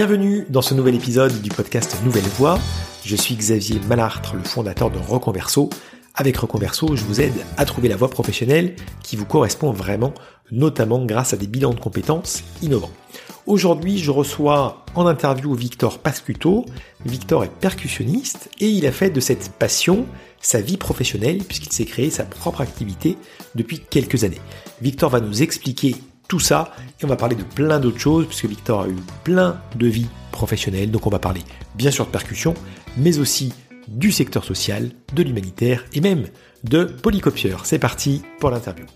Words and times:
Bienvenue 0.00 0.46
dans 0.48 0.62
ce 0.62 0.72
nouvel 0.72 0.94
épisode 0.94 1.42
du 1.42 1.50
podcast 1.50 1.94
Nouvelle 2.06 2.24
Voix. 2.38 2.58
Je 3.04 3.14
suis 3.14 3.34
Xavier 3.34 3.78
Malartre, 3.86 4.34
le 4.34 4.42
fondateur 4.42 4.90
de 4.90 4.96
Reconverso. 4.96 5.68
Avec 6.14 6.38
Reconverso, 6.38 6.96
je 6.96 7.04
vous 7.04 7.20
aide 7.20 7.34
à 7.58 7.66
trouver 7.66 7.88
la 7.88 7.96
voie 7.96 8.08
professionnelle 8.08 8.76
qui 9.02 9.16
vous 9.16 9.26
correspond 9.26 9.72
vraiment, 9.72 10.14
notamment 10.50 11.04
grâce 11.04 11.34
à 11.34 11.36
des 11.36 11.46
bilans 11.46 11.74
de 11.74 11.80
compétences 11.80 12.44
innovants. 12.62 12.92
Aujourd'hui, 13.44 13.98
je 13.98 14.10
reçois 14.10 14.86
en 14.94 15.06
interview 15.06 15.52
Victor 15.52 15.98
Pascuto. 15.98 16.64
Victor 17.04 17.44
est 17.44 17.52
percussionniste 17.60 18.48
et 18.58 18.70
il 18.70 18.86
a 18.86 18.92
fait 18.92 19.10
de 19.10 19.20
cette 19.20 19.52
passion 19.58 20.06
sa 20.40 20.62
vie 20.62 20.78
professionnelle 20.78 21.44
puisqu'il 21.44 21.74
s'est 21.74 21.84
créé 21.84 22.08
sa 22.08 22.24
propre 22.24 22.62
activité 22.62 23.18
depuis 23.54 23.80
quelques 23.80 24.24
années. 24.24 24.40
Victor 24.80 25.10
va 25.10 25.20
nous 25.20 25.42
expliquer 25.42 25.94
tout 26.30 26.38
ça 26.38 26.72
et 27.00 27.04
on 27.04 27.08
va 27.08 27.16
parler 27.16 27.34
de 27.34 27.42
plein 27.42 27.80
d'autres 27.80 27.98
choses 27.98 28.24
puisque 28.24 28.44
Victor 28.44 28.82
a 28.82 28.88
eu 28.88 28.94
plein 29.24 29.60
de 29.74 29.88
vies 29.88 30.08
professionnelles. 30.30 30.92
Donc 30.92 31.08
on 31.08 31.10
va 31.10 31.18
parler 31.18 31.42
bien 31.74 31.90
sûr 31.90 32.06
de 32.06 32.10
percussion, 32.10 32.54
mais 32.96 33.18
aussi 33.18 33.52
du 33.88 34.12
secteur 34.12 34.44
social, 34.44 34.90
de 35.12 35.22
l'humanitaire 35.24 35.84
et 35.92 36.00
même 36.00 36.26
de 36.62 36.84
polycopieur. 36.84 37.66
C'est 37.66 37.80
parti 37.80 38.22
pour 38.38 38.50
l'interview. 38.50 38.86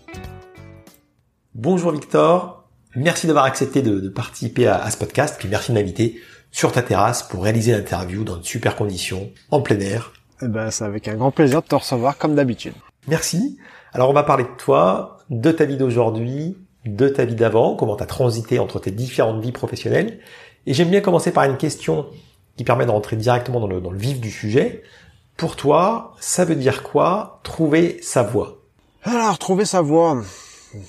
Bonjour 1.53 1.91
Victor, 1.91 2.69
merci 2.95 3.27
d'avoir 3.27 3.43
accepté 3.43 3.81
de, 3.81 4.07
participer 4.07 4.67
à, 4.67 4.89
ce 4.89 4.95
podcast, 4.95 5.35
puis 5.37 5.49
merci 5.49 5.73
de 5.73 5.77
m'inviter 5.77 6.21
sur 6.51 6.71
ta 6.71 6.81
terrasse 6.83 7.23
pour 7.23 7.43
réaliser 7.43 7.73
l'interview 7.73 8.23
dans 8.23 8.37
de 8.37 8.43
super 8.43 8.77
conditions, 8.77 9.29
en 9.51 9.61
plein 9.61 9.79
air. 9.81 10.13
Eh 10.41 10.47
ben, 10.47 10.71
c'est 10.71 10.85
avec 10.85 11.09
un 11.09 11.15
grand 11.15 11.31
plaisir 11.31 11.61
de 11.61 11.67
te 11.67 11.75
recevoir 11.75 12.17
comme 12.17 12.35
d'habitude. 12.35 12.73
Merci. 13.09 13.57
Alors 13.91 14.09
on 14.09 14.13
va 14.13 14.23
parler 14.23 14.45
de 14.45 14.57
toi, 14.57 15.17
de 15.29 15.51
ta 15.51 15.65
vie 15.65 15.77
d'aujourd'hui, 15.77 16.55
de 16.85 17.09
ta 17.09 17.25
vie 17.25 17.35
d'avant, 17.35 17.75
comment 17.75 17.95
tu 17.95 18.03
as 18.03 18.07
transité 18.07 18.59
entre 18.59 18.79
tes 18.79 18.91
différentes 18.91 19.41
vies 19.41 19.51
professionnelles. 19.51 20.19
Et 20.65 20.73
j'aime 20.73 20.89
bien 20.89 21.01
commencer 21.01 21.31
par 21.31 21.43
une 21.45 21.57
question 21.57 22.07
qui 22.57 22.63
permet 22.63 22.85
de 22.85 22.91
rentrer 22.91 23.15
directement 23.15 23.59
dans 23.59 23.67
le, 23.67 23.81
dans 23.81 23.91
le 23.91 23.97
vif 23.97 24.19
du 24.19 24.31
sujet. 24.31 24.83
Pour 25.37 25.55
toi, 25.55 26.15
ça 26.19 26.45
veut 26.45 26.55
dire 26.55 26.83
quoi 26.83 27.41
trouver 27.43 27.99
sa 28.01 28.23
voie? 28.23 28.59
Alors, 29.03 29.37
trouver 29.37 29.65
sa 29.65 29.81
voie 29.81 30.21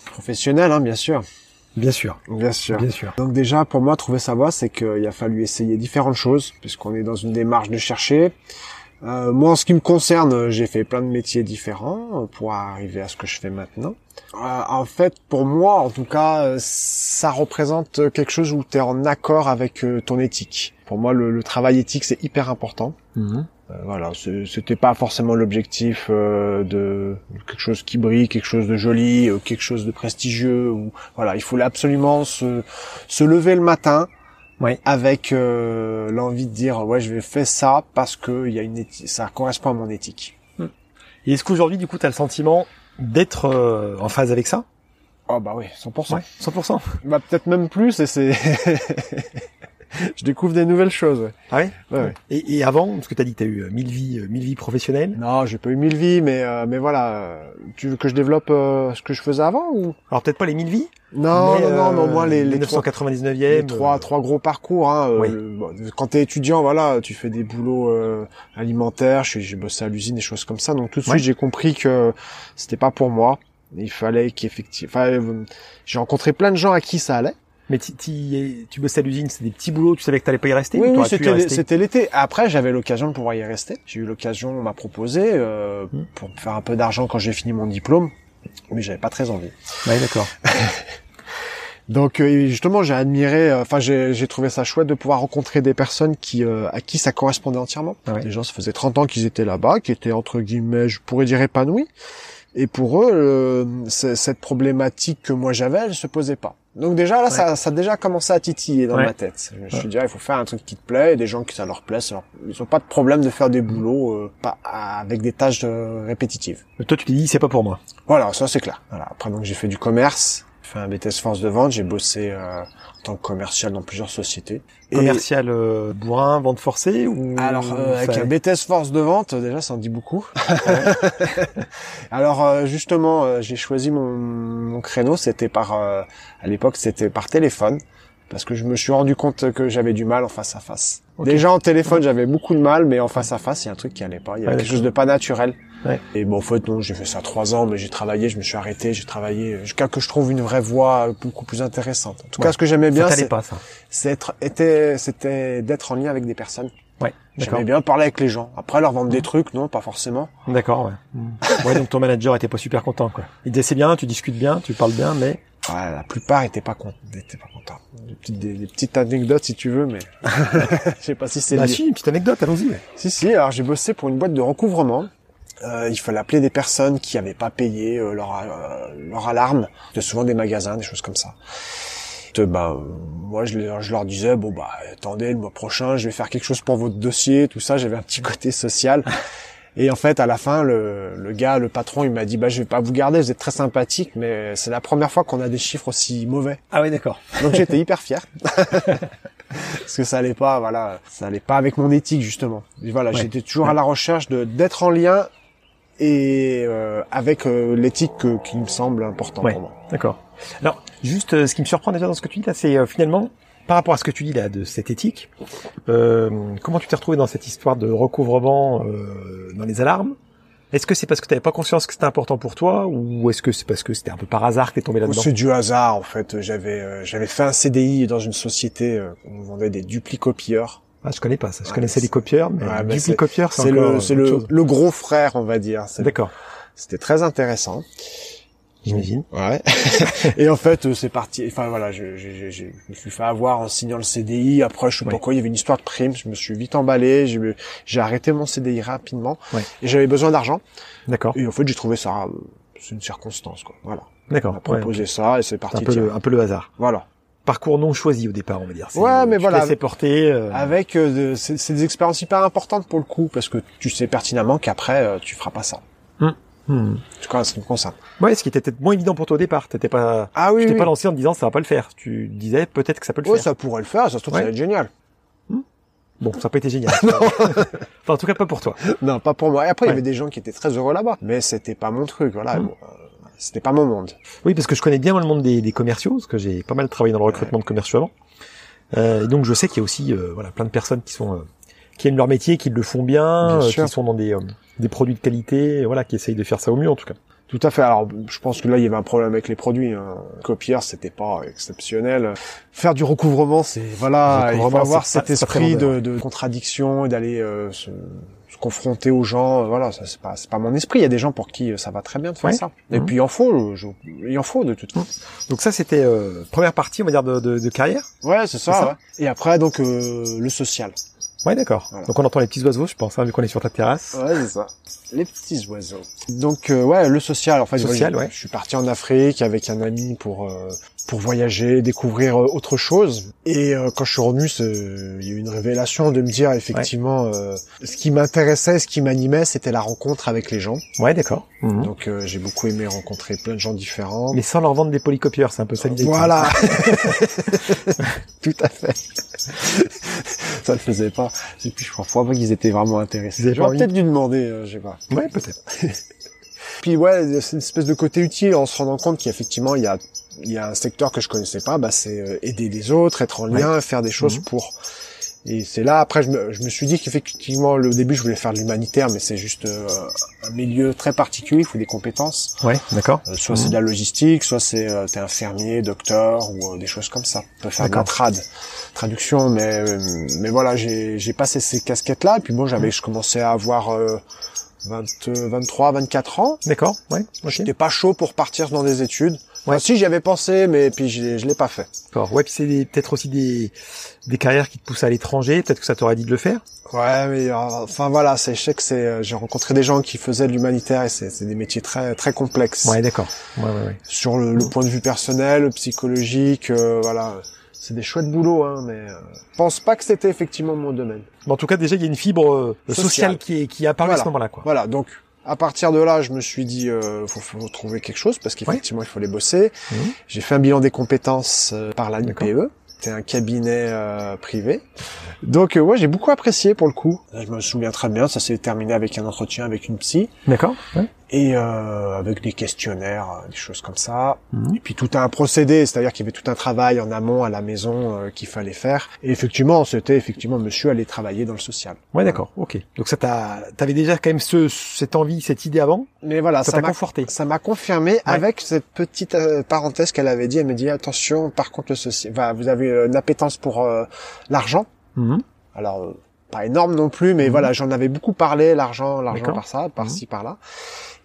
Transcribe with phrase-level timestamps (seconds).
[0.07, 1.23] professionnelle, hein, bien sûr.
[1.77, 2.19] Bien sûr.
[2.29, 2.79] Bien sûr.
[2.79, 3.13] Bien sûr.
[3.19, 6.95] Donc déjà, pour moi, trouver sa voie, c'est qu'il a fallu essayer différentes choses, puisqu'on
[6.95, 8.33] est dans une démarche de chercher.
[9.03, 13.01] Euh, moi, en ce qui me concerne, j'ai fait plein de métiers différents pour arriver
[13.01, 13.95] à ce que je fais maintenant.
[14.35, 18.81] Euh, en fait, pour moi, en tout cas, ça représente quelque chose où tu es
[18.81, 20.75] en accord avec euh, ton éthique.
[20.87, 22.95] Pour moi, le, travail éthique, c'est hyper important.
[23.17, 23.47] Mhm.
[23.71, 24.13] Euh, voilà,
[24.47, 27.17] c'était pas forcément l'objectif de
[27.49, 30.71] quelque chose qui brille, quelque chose de joli, quelque chose de prestigieux.
[30.71, 32.63] Ou voilà, il faut absolument se,
[33.09, 34.07] se lever le matin
[34.85, 39.31] avec l'envie de dire ouais, je vais faire ça parce que y a une ça
[39.33, 40.37] correspond à mon éthique.
[41.27, 42.67] Et est-ce qu'aujourd'hui, du coup, tu as le sentiment
[42.99, 44.65] d'être euh, en phase avec ça?
[45.29, 46.23] Oh bah oui, 100%.
[46.41, 46.81] 100%.
[47.05, 48.31] Bah peut-être même plus et c'est
[50.17, 51.31] je découvre des nouvelles choses.
[51.51, 53.71] Ah oui ouais, Et, et, avant, parce que tu as dit que tu as eu
[53.71, 56.67] 1000 euh, vies, 1000 euh, vies professionnelles Non, j'ai pas eu 1000 vies, mais, euh,
[56.67, 57.41] mais voilà.
[57.77, 59.95] Tu veux que je développe ce que je faisais avant ou?
[60.11, 63.65] Alors peut-être pas les 1000 vies non, non, non, non, moi les, les 999e, les
[63.65, 64.91] trois, trois gros parcours.
[64.91, 65.31] Hein, oui.
[65.97, 68.27] quand t'es étudiant, voilà, tu fais des boulots
[68.57, 69.23] alimentaires.
[69.25, 70.75] J'ai bossé à l'usine, des choses comme ça.
[70.75, 72.13] Donc tout de suite, j'ai compris que
[72.57, 73.39] c'était pas pour moi.
[73.77, 75.45] Il fallait qu'effectivement, enfin,
[75.85, 77.35] j'ai rencontré plein de gens à qui ça allait.
[77.69, 80.53] Mais tu bossais à l'usine, c'est des petits boulots, tu savais que t'allais pas y
[80.53, 82.09] rester Oui, oui c'était l'été.
[82.13, 83.79] Après, j'avais l'occasion de pouvoir y rester.
[83.87, 86.05] J'ai eu l'occasion, on m'a proposé euh, hmm.
[86.15, 88.11] pour faire un peu d'argent quand j'ai fini mon diplôme,
[88.71, 89.51] mais j'avais pas très envie.
[89.87, 90.29] Ouais, d'accord.
[91.89, 95.75] Donc euh, justement, j'ai admiré, euh, enfin j'ai trouvé ça chouette de pouvoir rencontrer des
[95.75, 97.97] personnes qui euh, à qui ça correspondait entièrement.
[98.09, 98.23] Ouais.
[98.23, 101.27] Les gens, ça faisait 30 ans qu'ils étaient là-bas, qui étaient entre guillemets, je pourrais
[101.27, 101.87] dire épanouis.
[102.57, 106.57] Et pour eux, euh, cette problématique que moi j'avais, elle se posait pas.
[106.77, 109.53] Donc déjà là, ça, ça a déjà commencé à titiller dans ma tête.
[109.55, 111.27] Je me suis dit, ah, il faut faire un truc qui te plaît, et des
[111.27, 114.13] gens qui ça leur plaît, ça ils ont pas de problème de faire des boulots
[114.13, 116.65] euh, pas avec des tâches euh, répétitives.
[116.79, 117.81] Mais toi, tu t'es dit, c'est pas pour moi.
[118.07, 118.83] Voilà, ça c'est clair.
[118.91, 119.09] Voilà.
[119.11, 122.35] Après donc j'ai fait du commerce, fait un BTS force de vente, j'ai bossé
[123.07, 124.63] tant que commercial dans plusieurs sociétés.
[124.93, 129.61] Commercial euh, bourrin, vente forcée ou Alors euh, avec un BTS force de vente, déjà
[129.61, 130.27] ça en dit beaucoup.
[132.11, 136.07] Alors euh, justement, euh, j'ai choisi mon, mon créneau, c'était par à
[136.47, 137.79] l'époque c'était par téléphone
[138.29, 141.03] parce que je me suis rendu compte que j'avais du mal en face à face.
[141.21, 143.73] Déjà en téléphone, j'avais beaucoup de mal, mais en face à face, il y a
[143.73, 144.37] un truc qui allait pas.
[144.37, 145.55] Il y avait quelque chose de pas naturel.
[146.15, 148.43] Et bon, en fait, non, j'ai fait ça trois ans, mais j'ai travaillé, je me
[148.43, 152.23] suis arrêté, j'ai travaillé jusqu'à que je trouve une vraie voie beaucoup plus intéressante.
[152.27, 153.29] En tout cas, ce que j'aimais bien, c'est
[153.91, 156.71] c'était c'était d'être en lien avec des personnes.
[157.01, 157.13] Ouais.
[157.37, 158.51] J'aimais bien parler avec les gens.
[158.57, 159.23] Après, leur vendre des mmh.
[159.23, 160.31] trucs, non, pas forcément.
[160.49, 160.93] D'accord, ouais.
[161.15, 161.67] Mmh.
[161.67, 163.25] ouais, donc ton manager était pas super content, quoi.
[163.45, 166.61] Il disait c'est bien, tu discutes bien, tu parles bien, mais Ouais, la plupart étaient
[166.61, 166.77] pas
[167.15, 167.79] étaient pas contents.
[168.07, 171.57] Des petites, des, petites anecdotes si tu veux, mais je sais pas si c'est.
[171.57, 172.71] Bah si, une petite anecdote, allons-y.
[172.95, 175.07] Si si, alors j'ai bossé pour une boîte de recouvrement.
[175.65, 179.69] Euh, il fallait appeler des personnes qui avaient pas payé euh, leur euh, leur alarme.
[179.89, 181.35] C'était souvent des magasins, des choses comme ça.
[182.41, 182.77] bah
[183.23, 186.45] moi je, je, leur disais bon bah attendez le mois prochain je vais faire quelque
[186.45, 189.03] chose pour votre dossier tout ça j'avais un petit côté social
[189.77, 192.49] et en fait, à la fin, le, le gars, le patron, il m'a dit, bah,
[192.49, 195.41] je vais pas vous garder, vous êtes très sympathique, mais c'est la première fois qu'on
[195.41, 196.59] a des chiffres aussi mauvais.
[196.73, 197.21] Ah oui, d'accord.
[197.43, 198.25] Donc j'étais hyper fier.
[199.49, 202.65] Parce que ça allait pas, voilà, ça allait pas avec mon éthique, justement.
[202.83, 205.29] Et voilà, j'étais toujours à la recherche de, d'être en lien
[205.99, 208.13] et euh, avec euh, l'éthique
[208.45, 209.73] qui me semble important pour moi.
[209.91, 210.23] D'accord.
[210.61, 212.87] Alors, juste, euh, ce qui me surprend déjà dans ce que tu dis là, c'est
[212.87, 213.31] finalement,
[213.67, 215.29] par rapport à ce que tu dis là de cette éthique,
[215.89, 216.31] euh,
[216.63, 220.15] comment tu t'es retrouvé dans cette histoire de recouvrement euh, dans les alarmes?
[220.73, 223.31] Est-ce que c'est parce que tu n'avais pas conscience que c'était important pour toi ou
[223.31, 225.23] est-ce que c'est parce que c'était un peu par hasard que tu es tombé là-dedans?
[225.23, 226.41] C'est du hasard en fait.
[226.41, 230.83] J'avais euh, j'avais fait un CDI dans une société euh, où on vendait des duplicopieurs.
[231.07, 231.63] Ah, je connais pas ça.
[231.65, 234.91] Je Ouais, connaissais les copieurs, mais Ouais, duplicopieur, c'est C'est le c'est le, le gros
[234.91, 235.85] frère, on va dire.
[236.01, 236.31] D'accord,
[236.75, 237.85] C'était très intéressant.
[238.85, 239.23] j'imagine.
[239.33, 239.63] Ouais.
[240.37, 241.45] et en fait, euh, c'est parti.
[241.47, 244.63] Enfin voilà, je, je, je, je me suis fait avoir en signant le CDI.
[244.63, 245.11] Après, je sais Ouais.
[245.13, 246.15] pas quoi, il y avait une histoire de prime.
[246.15, 247.27] Je me suis vite emballé.
[247.85, 249.39] J'ai arrêté mon CDI rapidement.
[249.53, 249.63] Ouais.
[249.83, 250.61] Et j'avais besoin d'argent.
[251.09, 252.25] D'accord, Et en fait, j'ai trouvé ça.
[252.25, 252.29] euh,
[252.81, 253.75] C'est une circonstance, quoi.
[253.85, 254.03] Voilà.
[254.31, 254.53] On d'accord.
[254.55, 255.79] m'a Ouais, proposé ça et c'est parti.
[255.79, 256.73] un peu, le, un peu le hasard.
[256.79, 257.07] Voilà.
[257.47, 258.89] Parcours non choisi au départ, on va dire.
[258.91, 259.61] C'est, Ouais, euh, mais tu voilà.
[259.61, 260.31] laissais porter.
[260.31, 263.89] euh, Avec, euh, c'est c'est des expériences hyper importantes pour le coup parce que tu
[263.89, 265.81] sais pertinemment qu'après euh, tu feras pas ça.
[266.21, 266.27] hmm.
[266.69, 267.95] En tout cas, ce qui me concerne.
[268.21, 269.69] Ouais, ce qui était peut-être moins évident pour toi au départ.
[269.69, 270.63] T'étais pas, Ah oui.
[270.63, 270.79] tu t'es oui.
[270.81, 271.91] pas lancé en te disant ça va pas le faire.
[271.97, 273.45] Tu disais peut-être que ça peut le Ouais, faire.
[273.45, 274.11] ça pourrait le faire.
[274.11, 274.41] Ça se trouve, Ouais.
[274.41, 274.91] ça va être génial.
[276.21, 276.93] Bon, ça n'a pas été génial.
[277.03, 278.75] enfin, en tout cas, pas pour toi.
[279.03, 279.67] Non, pas pour moi.
[279.67, 281.91] Et après, il y avait des gens qui étaient très heureux là-bas, mais c'était pas
[281.91, 282.33] mon truc.
[282.33, 282.57] Voilà.
[282.59, 282.75] Bon,
[283.37, 284.13] euh, c'était pas mon monde.
[284.45, 286.63] Oui, parce que je connais bien moi, le monde des, des commerciaux, parce que j'ai
[286.63, 288.11] pas mal travaillé dans le recrutement de commerciaux avant.
[288.97, 291.13] Euh, et donc, je sais qu'il y a aussi euh, voilà plein de personnes qui
[291.13, 291.47] sont euh,
[291.99, 294.41] qui aiment leur métier, qui le font bien, Bien euh, qui sont dans des euh,
[294.79, 297.15] des produits de qualité, voilà, qui essayent de faire ça au mieux en tout cas.
[297.49, 297.83] Tout à fait.
[297.83, 299.93] Alors, je pense que là, il y avait un problème avec les produits.
[299.93, 300.17] Hein.
[300.43, 302.35] Copieur, c'était pas exceptionnel.
[302.73, 307.09] Faire du recouvrement, c'est voilà, il faut Recouvrement, avoir cet esprit de, de contradiction et
[307.09, 307.91] d'aller euh, se,
[308.57, 309.63] se confronter aux gens.
[309.63, 310.99] Euh, Voilà, ça c'est pas c'est pas mon esprit.
[310.99, 312.57] Il y a des gens pour qui euh, ça va très bien de faire Ouais.
[312.57, 312.71] ça.
[312.91, 313.87] Et puis il en faut, je-
[314.29, 315.07] il en faut de toute façon.
[315.51, 318.03] Donc ça, c'était euh, première partie, on va dire, de, de, de carrière.
[318.23, 318.73] Ouais, c'est ça.
[318.73, 318.95] ça ouais.
[319.19, 320.93] Et après, donc euh, le social.
[321.45, 321.87] Ouais, d'accord.
[321.93, 322.07] Voilà.
[322.07, 324.17] Donc on entend les petits oiseaux, je pense, hein, vu qu'on est sur ta terrasse.
[324.21, 324.67] Ouais, c'est ça.
[325.13, 326.01] Les petits oiseaux.
[326.29, 327.61] Donc euh, ouais, le social.
[327.61, 328.29] En fait, Social, ouais.
[328.33, 330.71] Je suis parti en Afrique avec un ami pour euh,
[331.07, 333.33] pour voyager, découvrir euh, autre chose.
[333.45, 336.53] Et euh, quand je suis revenu, il y a eu une révélation de me dire
[336.53, 340.79] effectivement euh, ce qui m'intéressait, ce qui m'animait, c'était la rencontre avec les gens.
[340.99, 341.47] Ouais, d'accord.
[341.63, 341.85] Mhm.
[341.85, 344.35] Donc euh, j'ai beaucoup aimé rencontrer plein de gens différents.
[344.35, 346.05] Mais sans leur vendre des polycopieurs, c'est un peu ça l'idée.
[346.05, 346.49] Voilà.
[348.43, 348.95] Tout à fait.
[350.65, 351.31] ça le faisait pas.
[351.65, 353.55] Et puis je crois pas qu'ils étaient vraiment intéressés.
[353.55, 354.99] J'aurais peut-être dû demander, euh, je sais pas.
[355.11, 355.63] Ouais, peut-être.
[356.83, 359.87] Puis ouais, c'est une espèce de côté utile en se rendant compte qu'effectivement il y
[359.87, 359.99] a
[360.43, 363.23] il y a un secteur que je connaissais pas, bah c'est euh, aider les autres,
[363.23, 364.45] être en lien, faire des choses Mhm.
[364.45, 364.75] pour.
[365.49, 368.35] Et c'est là après je me, je me suis dit qu'effectivement le début je voulais
[368.35, 369.87] faire de l'humanitaire, mais c'est juste euh,
[370.43, 372.57] un milieu très particulier, il faut des compétences.
[372.65, 373.21] Ouais, d'accord.
[373.29, 373.63] Euh, soit Mhm.
[373.63, 377.25] c'est de la logistique, soit c'est euh, t'es infirmier, docteur ou euh, des choses comme
[377.25, 377.43] ça.
[377.61, 378.37] On peut faire de la trad,
[378.95, 379.85] traduction, mais
[380.41, 383.53] mais voilà j'ai j'ai passé ces casquettes là, et puis bon j'avais je commençais à
[383.53, 384.17] avoir euh,
[384.87, 386.59] 20, 23, 24 ans.
[386.67, 386.97] D'accord.
[387.11, 387.21] Ouais.
[387.45, 387.51] Ok.
[387.51, 389.39] J'étais pas chaud pour partir dans des études.
[389.67, 389.77] Ouais.
[389.77, 391.87] Enfin, si j'y avais pensé, mais puis je, je l'ai pas fait.
[392.07, 392.33] D'accord.
[392.33, 393.73] Ouais, puis c'est des- peut-être aussi des,
[394.29, 395.63] des carrières qui te poussent à l'étranger.
[395.63, 396.61] Peut-être que ça t'aurait dit de le faire.
[396.93, 400.03] Ouais, mais euh, enfin voilà, c'est je sais que c'est euh, j'ai rencontré des gens
[400.03, 402.85] qui faisaient de l'humanitaire et c'est c'est des métiers très très complexes.
[402.85, 403.27] Ouais, d'accord.
[403.59, 403.97] Ouais, ouais, ouais.
[404.05, 407.41] Sur le, le point de vue personnel, psychologique, euh, voilà,
[407.73, 409.15] c'est des chouettes boulots, hein, mais euh,
[409.57, 411.23] pense pas que c'était effectivement mon domaine.
[411.47, 413.39] Mais en tout cas, déjà, il y a une fibre euh, sociale, Sociale.
[413.39, 414.63] qui est, qui est apparue à ce moment-là, quoi.
[414.65, 415.07] Voilà, donc
[415.47, 418.55] à partir de là, je me suis dit, euh, faut, faut trouver quelque chose parce
[418.55, 419.73] qu'effectivement, il faut les bosser.
[419.93, 419.99] Mhm.
[420.29, 422.21] J'ai fait un bilan des compétences euh, par la.
[422.21, 422.71] NPE.
[422.99, 424.81] C'était un cabinet euh, privé.
[425.43, 427.21] Donc, euh, ouais, j'ai beaucoup apprécié pour le coup.
[427.35, 430.75] Je me souviens très bien, ça s'est terminé avec un entretien avec une psy D'accord.
[430.95, 431.07] Ouais.
[431.31, 434.39] Et euh, avec des questionnaires, euh, des choses comme ça.
[434.53, 434.77] Mhm.
[434.77, 437.49] Et puis tout un procédé, c'est-à-dire qu'il y avait tout un travail en amont à
[437.51, 439.09] la maison euh, qu'il fallait faire.
[439.23, 441.97] Et effectivement, c'était effectivement monsieur allait travailler dans le social.
[442.15, 442.53] Ouais, d'accord.
[442.57, 442.79] Ok.
[442.97, 446.07] Donc ça t'a, t'avais déjà quand même ce, cette envie, cette idée avant?
[446.23, 447.25] Mais voilà, Ça m'a conforté.
[447.29, 450.59] ça m'a confirmé avec cette petite euh, parenthèse qu'elle avait dit.
[450.59, 453.87] Elle me dit attention, par contre, le social, vous avez une appétence pour
[454.49, 454.87] l'argent.
[455.17, 455.43] Mhm.
[455.75, 456.15] Alors
[456.51, 457.51] pas énorme non plus, mais Mhm.
[457.51, 459.55] voilà, j'en avais beaucoup parlé, l'argent, l'argent D'accord.
[459.55, 460.57] par ça, par-ci, par-là.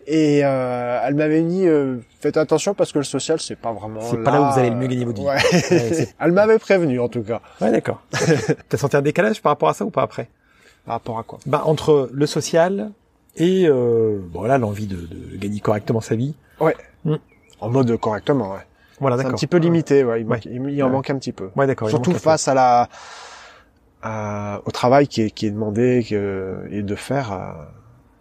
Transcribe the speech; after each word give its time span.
Et 0.08 0.42
euh, 0.44 1.00
elle 1.06 1.14
m'avait 1.14 1.44
dit 1.44 1.68
euh, 1.68 1.98
faites 2.22 2.36
attention 2.36 2.74
parce 2.74 2.92
que 2.92 2.98
le 2.98 3.04
social 3.04 3.40
c'est 3.40 3.56
pas 3.56 3.72
vraiment. 3.72 4.02
C'est 4.02 4.18
pas 4.24 4.32
là 4.32 4.42
où 4.42 4.52
vous 4.52 4.60
allez 4.60 4.72
le 4.72 4.76
mieux 4.76 4.88
gagner 4.88 5.06
votre 5.06 5.22
vie. 5.22 5.28
Ouais. 5.28 5.36
Ouais, 5.72 6.08
elle 6.20 6.32
m'avait 6.32 6.58
prévenu 6.58 7.00
en 7.00 7.08
tout 7.08 7.22
cas. 7.22 7.40
Ouais, 7.62 7.72
d'accord. 7.72 8.02
T'as 8.70 8.78
senti 8.78 8.98
un 8.98 9.04
décalage 9.04 9.42
par 9.44 9.52
rapport 9.52 9.70
à 9.70 9.76
ça 9.76 9.86
ou 9.86 9.92
pas 9.92 10.02
après? 10.02 10.28
Par 10.86 10.96
rapport 10.96 11.20
à 11.20 11.24
quoi? 11.24 11.38
Bah 11.46 11.62
entre 11.66 12.10
le 12.12 12.26
social 12.26 12.90
et 13.38 13.68
euh, 13.68 14.18
bon 14.34 14.42
là 14.44 14.58
l'envie 14.58 14.88
de, 14.88 14.96
de 14.98 15.38
gagner 15.38 15.60
correctement 15.60 16.02
sa 16.02 16.16
vie. 16.16 16.34
En 17.60 17.70
mode 17.70 17.96
correctement, 17.98 18.54
ouais. 18.54 18.58
Voilà, 19.00 19.18
C'est 19.18 19.22
un 19.22 19.24
d'accord. 19.26 19.40
petit 19.40 19.48
peu 19.48 19.58
limité, 19.58 20.04
ouais. 20.04 20.22
Il, 20.22 20.28
Ouais. 20.28 20.38
manque- 20.38 20.46
il- 20.46 20.70
il 20.74 20.84
en 20.84 20.88
Ouais. 20.88 20.92
manque 20.94 21.10
un 21.12 21.18
petit 21.18 21.32
peu. 21.32 21.50
Ouais, 21.56 21.68
d'accord. 21.68 21.90
Surtout 21.90 22.14
face 22.14 22.48
à 22.48 22.54
la 22.56 22.90
à- 24.04 24.62
au 24.66 24.72
travail 24.72 25.08
qui 25.08 25.22
est, 25.24 25.32
qui 25.32 25.46
est 25.48 25.52
demandé 25.52 26.06
que, 26.10 26.68
et 26.72 26.82
de 26.84 26.96
faire 26.96 27.32
euh, 27.34 27.38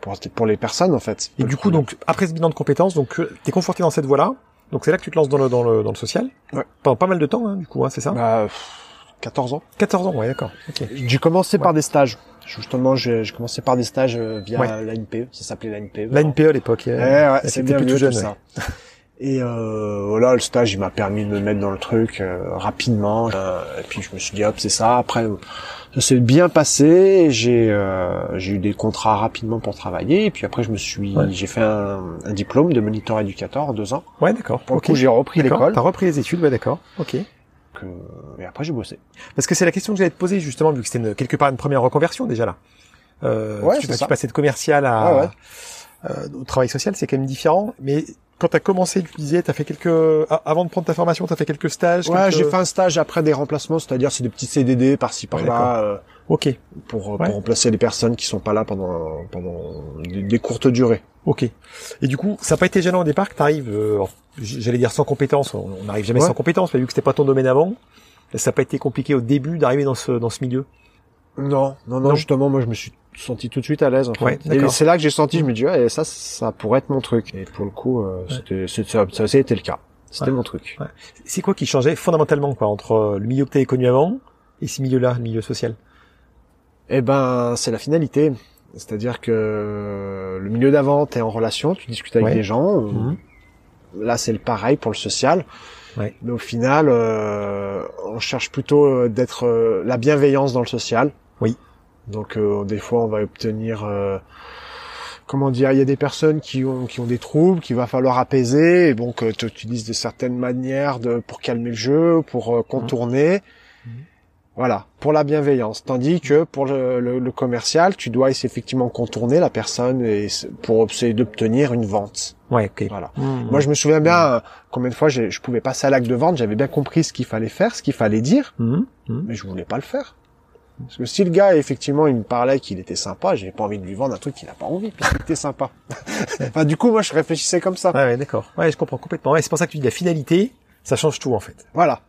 pour, 0.01 0.19
pour 0.35 0.47
les 0.47 0.57
personnes 0.57 0.95
en 0.95 0.99
fait. 1.01 1.31
Et 1.39 1.45
du 1.45 1.57
coup, 1.57 1.71
donc 1.71 1.97
après 2.07 2.27
ce 2.27 2.33
bilan 2.33 2.49
de 2.49 2.55
compétences, 2.55 2.95
donc 2.95 3.19
euh, 3.21 3.31
t'es 3.45 3.53
conforté 3.53 3.83
dans 3.83 3.91
cette 3.91 4.07
voie-là. 4.07 4.33
Donc 4.73 4.85
c'est 4.85 4.91
là 4.93 4.99
que 4.99 5.03
tu 5.03 5.11
te 5.11 5.17
lances 5.17 5.29
dans 5.29 5.39
le 5.39 5.49
dans 5.49 5.63
le 5.63 5.83
dans 5.83 5.91
le 5.91 5.97
social. 5.97 6.29
Ouais. 6.53 6.65
Pendant 6.83 6.97
pas 6.97 7.07
mal 7.07 7.19
de 7.19 7.27
temps, 7.27 7.47
hein, 7.47 7.57
du 7.57 7.67
coup, 7.67 7.85
hein, 7.85 7.91
c'est 7.91 8.01
ça. 8.01 8.13
bah, 8.13 8.43
pff, 8.45 8.69
14 9.21 9.53
ans. 9.55 9.63
14 9.79 10.07
ans, 10.07 10.15
ouais, 10.15 10.29
d'accord. 10.29 10.51
Ok. 10.69 10.85
J'ai 10.95 11.19
commencé 11.19 11.57
Ouais. 11.57 11.63
par 11.63 11.75
des 11.75 11.83
stages. 11.83 12.19
Justement, 12.47 12.97
j'ai 12.97 13.23
j'ai 13.25 13.35
commencé 13.35 13.61
par 13.63 13.77
des 13.77 13.83
stages 13.85 14.17
euh, 14.17 14.41
via 14.41 14.59
Ouais. 14.61 14.85
l'ANPE. 14.85 15.29
Ça 15.33 15.45
s'appelait 15.45 15.71
l'ANPE. 15.79 16.11
La 16.13 16.23
NPE 16.23 16.41
à 16.49 16.53
l'époque. 16.53 16.85
Ouais, 16.87 16.95
ouais, 16.95 17.11
là, 17.11 17.43
bien 17.63 17.77
plus 17.79 17.99
jeune. 17.99 18.13
ça. 18.13 18.37
Et 19.23 19.43
euh, 19.43 20.07
voilà, 20.09 20.33
le 20.33 20.41
stage, 20.41 20.73
il 20.73 20.81
m'a 20.81 20.89
permis 20.89 21.27
de 21.27 21.31
me 21.31 21.41
mettre 21.41 21.61
dans 21.61 21.71
le 21.71 21.77
truc 21.79 22.23
euh, 22.23 22.41
rapidement. 22.57 23.29
Euh, 23.35 23.61
et 23.79 23.83
puis 23.83 24.01
je 24.01 24.09
me 24.15 24.19
suis 24.19 24.35
dit, 24.35 24.45
hop, 24.45 24.55
c'est 24.57 24.71
ça. 24.71 24.97
Après, 24.97 25.27
ça 25.95 26.01
s'est 26.01 26.17
bien 26.21 26.49
passé. 26.49 27.27
J'ai 27.31 27.71
euh, 27.71 28.39
j'ai 28.39 28.53
eu 28.55 28.59
des 28.59 28.73
contrats 28.73 29.17
rapidement 29.17 29.59
pour 29.61 29.75
travailler. 29.75 30.25
Et 30.25 30.31
puis 30.31 30.47
après, 30.47 30.63
je 30.63 30.71
me 30.71 30.79
suis, 30.79 31.15
Ouais. 31.15 31.27
j'ai 31.31 31.47
fait 31.47 31.61
un, 31.61 32.03
un 32.25 32.33
diplôme 32.33 32.73
de 32.73 32.81
moniteur 32.81 33.21
éducateur 33.21 33.65
en 33.65 33.75
deux 33.75 33.93
ans. 33.93 34.05
Ouais, 34.23 34.33
d'accord. 34.33 34.61
Pour 34.61 34.77
Ok. 34.77 34.89
le 34.89 34.93
coup, 34.95 34.97
j'ai 34.97 35.07
repris 35.07 35.43
l'école. 35.43 35.75
T'as 35.75 35.81
repris 35.83 36.07
les 36.07 36.19
études, 36.19 36.41
ouais, 36.41 36.49
d'accord. 36.51 36.79
Ok. 36.99 37.15
Donc, 37.17 37.25
euh, 37.85 38.43
et 38.43 38.47
après, 38.47 38.65
j'ai 38.65 38.73
bossé. 38.73 38.99
Parce 39.37 39.47
que 39.47 39.55
c'est 39.55 39.67
la 39.67 39.73
question 39.73 39.93
que 39.93 39.99
j'allais 39.99 40.09
te 40.11 40.19
poser 40.19 40.41
justement, 40.41 40.73
vu 40.73 40.81
que 40.81 40.89
c'était 40.89 41.15
quelque 41.15 41.37
part 41.37 41.51
une 41.51 41.59
première 41.59 41.83
reconversion 41.83 42.25
déjà 42.25 42.47
là. 42.47 42.57
Euh, 43.23 43.61
Ouais, 43.61 43.77
tu, 43.81 43.87
tu 43.87 44.07
passais 44.07 44.27
de 44.29 44.33
commercial 44.33 44.87
à 44.87 45.15
ouais. 45.15 45.29
euh, 46.09 46.27
au 46.41 46.45
travail 46.45 46.71
social, 46.71 46.97
c'est 46.97 47.07
quand 47.07 47.19
même 47.19 47.27
différent. 47.27 47.75
Mais 47.83 48.07
quand 48.41 48.49
t'as 48.49 48.59
commencé, 48.61 49.03
tu 49.03 49.13
disais, 49.17 49.43
t'as 49.43 49.53
fait 49.53 49.65
quelques 49.65 49.87
avant 50.45 50.65
de 50.65 50.71
prendre 50.71 50.87
ta 50.87 50.95
formation, 50.95 51.27
t'as 51.27 51.37
fait 51.37 51.45
quelques 51.47 51.71
stages. 51.71 52.09
Ouais, 52.09 52.17
quelques- 52.17 52.33
j'ai 52.37 52.45
fait 52.45 52.57
un 52.57 52.65
stage 52.65 52.99
après 52.99 53.23
des 53.23 53.33
remplacements, 53.33 53.79
c'est-à-dire 53.79 54.11
c'est 54.11 54.23
des 54.25 54.29
petits 54.31 54.47
CDD 54.47 54.97
par-ci 54.97 55.27
par-là 55.29 55.83
euh, 55.83 55.97
Ok, 56.29 56.49
pour 56.89 57.03
pour 57.03 57.21
Ouais. 57.21 57.29
remplacer 57.29 57.71
les 57.71 57.79
personnes 57.79 58.15
qui 58.17 58.25
sont 58.27 58.39
pas 58.41 58.53
là 58.53 58.65
pendant 58.65 59.25
pendant 59.31 59.85
des, 60.03 60.23
des 60.23 60.39
courtes 60.39 60.69
durées. 60.69 61.03
ok. 61.27 61.43
Et 62.03 62.07
du 62.09 62.17
coup, 62.17 62.37
ça 62.41 62.55
n'a 62.55 62.59
pas 62.59 62.67
été 62.67 62.81
gênant 62.83 63.01
au 63.01 63.05
départ 63.05 63.29
que 63.29 63.35
t'arrives, 63.35 63.69
euh, 63.69 63.99
j'allais 64.39 64.79
dire 64.79 64.93
sans 64.93 65.05
compétences. 65.05 65.55
On 65.55 65.85
n'arrive 65.87 66.05
jamais 66.05 66.21
Ouais. 66.21 66.27
sans 66.27 66.35
compétences, 66.35 66.73
mais 66.73 66.81
vu 66.81 66.87
que 66.87 66.93
c'était 66.93 67.03
pas 67.03 67.13
ton 67.13 67.25
domaine 67.25 67.47
avant, 67.49 67.75
ça 68.35 68.51
n'a 68.51 68.53
pas 68.55 68.63
été 68.63 68.79
compliqué 68.79 69.15
au 69.15 69.21
début 69.21 69.59
d'arriver 69.59 69.85
dans 69.85 69.95
ce 69.97 70.13
dans 70.13 70.31
ce 70.31 70.43
milieu? 70.45 70.65
Non, 71.37 71.75
non, 71.89 72.01
non, 72.01 72.11
Non. 72.11 72.15
justement, 72.15 72.49
moi 72.49 72.61
je 72.61 72.67
me 72.67 72.75
suis 72.75 72.93
senti 73.21 73.49
tout 73.51 73.61
de 73.61 73.65
suite 73.65 73.83
à 73.83 73.91
l'aise. 73.91 74.09
En 74.09 74.15
fait. 74.15 74.25
Ouais, 74.25 74.39
et 74.51 74.69
c'est 74.69 74.85
là 74.85 74.97
que 74.97 75.03
j'ai 75.03 75.11
senti, 75.11 75.39
je 75.39 75.45
me 75.45 75.53
dis, 75.53 75.65
ouais, 75.67 75.89
ça, 75.89 76.05
ça 76.05 76.53
pourrait 76.53 76.79
être 76.79 76.89
mon 76.91 77.01
truc. 77.01 77.35
Et 77.35 77.45
pour 77.45 77.65
le 77.65 77.71
coup, 77.71 78.03
euh, 78.03 78.25
c'était, 78.29 78.67
c'est- 78.67 78.89
ça, 78.89 79.07
ça, 79.13 79.27
ça 79.27 79.37
a 79.37 79.41
été 79.41 79.55
le 79.55 79.61
cas. 79.61 79.79
C'était 80.11 80.27
Ouais. 80.31 80.37
mon 80.37 80.43
truc. 80.43 80.77
C'est 81.25 81.41
quoi 81.41 81.55
qui 81.55 81.67
changeait 81.67 81.95
fondamentalement 81.95 82.55
quoi 82.55 82.67
entre 82.67 82.93
euh, 82.93 83.19
le 83.19 83.27
milieu 83.27 83.45
que 83.45 83.51
t'avais 83.51 83.65
connu 83.67 83.87
avant 83.87 84.19
et 84.61 84.67
ce 84.67 84.83
milieu-là, 84.83 85.15
le 85.17 85.23
milieu 85.23 85.41
social? 85.41 85.77
Eh 86.89 87.01
ben, 87.01 87.55
c'est 87.57 87.71
la 87.71 87.79
finalité. 87.79 88.33
C'est-à-dire 88.75 89.21
que 89.21 90.39
le 90.41 90.49
milieu 90.51 90.71
d'avant, 90.71 91.07
t'es 91.07 91.21
en 91.21 91.31
relation, 91.31 91.75
tu 91.75 91.89
discutes 91.91 92.15
avec 92.17 92.27
Ouais. 92.27 92.35
des 92.35 92.43
gens. 92.43 92.81
Mhm. 92.83 93.17
Là, 94.01 94.17
c'est 94.17 94.33
le 94.33 94.39
pareil 94.39 94.77
pour 94.77 94.91
le 94.93 94.97
social. 94.97 95.45
Ouais. 95.97 96.15
Mais 96.23 96.31
au 96.31 96.39
final, 96.39 96.87
euh, 96.89 97.83
on 98.07 98.19
cherche 98.21 98.51
plutôt 98.53 98.85
euh, 98.85 99.09
d'être 99.09 99.45
euh, 99.47 99.83
la 99.85 99.97
bienveillance 99.97 100.53
dans 100.53 100.61
le 100.61 100.67
social. 100.67 101.11
Oui. 101.41 101.57
Donc, 102.11 102.37
euh, 102.37 102.65
des 102.65 102.79
fois, 102.79 103.05
on 103.05 103.09
va 103.09 103.23
obtenir, 103.23 103.85
euh, 103.85 104.19
comment 105.27 105.51
dire, 105.51 105.73
il 105.73 105.79
y 105.79 105.83
a 105.83 105.85
des 105.85 105.97
personnes 105.97 106.41
qui 106.41 106.65
ont 106.65 106.87
qui 106.87 107.01
ont 107.01 107.07
des 107.07 107.19
troubles, 107.19 107.61
qu'il 107.61 107.77
va 107.77 107.87
falloir 107.87 108.19
apaiser, 108.19 108.89
et 108.91 108.95
donc 108.95 109.23
euh, 109.23 109.33
tu 109.37 109.47
utilises 109.47 109.87
de 109.87 109.93
certaines 109.93 110.37
manières 110.37 110.99
de 110.99 111.23
pour 111.27 111.41
calmer 111.41 111.71
le 111.71 111.77
jeu, 111.77 112.23
pour 112.27 112.57
euh, 112.57 112.63
contourner. 112.63 113.41
Mhm. 113.87 113.93
Voilà, 114.57 114.87
pour 114.99 115.13
la 115.15 115.25
bienveillance. 115.25 115.85
Tandis 115.85 116.21
que 116.21 116.45
pour 116.45 116.67
le, 116.67 117.01
le- 117.01 117.19
le 117.21 117.33
commercial, 117.33 117.97
tu 117.97 118.11
dois 118.11 118.31
effectivement 118.31 118.89
contourner 118.91 119.39
la 119.41 119.49
personne 119.49 120.05
et 120.05 120.27
pour 120.63 120.85
essayer 120.91 121.15
d'obtenir 121.15 121.73
une 121.73 121.87
vente. 121.87 122.37
Ouais, 122.51 122.67
ok. 122.69 122.87
Voilà. 122.91 123.11
Mmh. 123.17 123.49
Moi, 123.51 123.61
je 123.61 123.69
me 123.71 123.75
souviens 123.75 124.01
bien 124.01 124.19
euh, 124.19 124.41
combien 124.71 124.91
de 124.91 124.95
fois 124.95 125.09
je 125.09 125.41
pouvais 125.41 125.61
passer 125.63 125.87
à 125.87 125.91
l'acte 125.91 126.09
de 126.09 126.15
vente, 126.17 126.37
j'avais 126.37 126.57
bien 126.57 126.67
compris 126.67 127.05
ce 127.05 127.13
qu'il 127.15 127.25
fallait 127.25 127.49
faire, 127.49 127.75
ce 127.75 127.83
qu'il 127.83 127.95
fallait 127.95 128.21
dire, 128.21 128.53
Mmh. 128.59 128.81
Mmh. 129.09 129.21
mais 129.29 129.35
je 129.35 129.47
voulais 129.47 129.65
pas 129.65 129.77
le 129.77 129.83
faire. 129.83 130.17
Parce 130.87 130.97
que 130.99 131.05
si 131.05 131.25
le 131.25 131.31
gars, 131.31 131.55
effectivement, 131.57 132.07
il 132.07 132.17
me 132.17 132.23
parlait 132.23 132.59
qu'il 132.61 132.79
était 132.79 132.97
sympa, 132.97 133.35
j'avais 133.35 133.53
pas 133.53 133.65
envie 133.65 133.79
de 133.79 133.85
lui 133.85 133.95
vendre 133.95 134.15
un 134.15 134.19
truc 134.19 134.35
qu'il 134.35 134.49
a 134.49 134.53
pas 134.55 134.67
envie, 134.67 134.91
puisqu'il 134.91 135.21
était 135.23 135.37
sympa. 135.37 135.71
enfin, 136.41 136.65
du 136.65 136.77
coup, 136.77 136.91
moi, 136.91 137.03
je 137.03 137.13
réfléchissais 137.13 137.61
comme 137.61 137.77
ça. 137.77 137.91
Ouais, 137.93 138.05
ouais, 138.05 138.17
d'accord. 138.17 138.53
Ouais, 138.59 138.71
je 138.71 138.77
comprends 138.77 138.99
complètement. 138.99 139.33
Ouais, 139.33 139.43
c'est 139.43 139.49
pour 139.49 139.59
ça 139.59 139.67
que 139.67 139.73
tu 139.73 139.79
dis 139.79 139.85
la 139.85 139.91
finalité, 139.91 140.53
ça 140.85 140.97
change 140.97 141.19
tout 141.19 141.35
en 141.35 141.41
fait. 141.41 141.67
Voilà. 141.75 142.01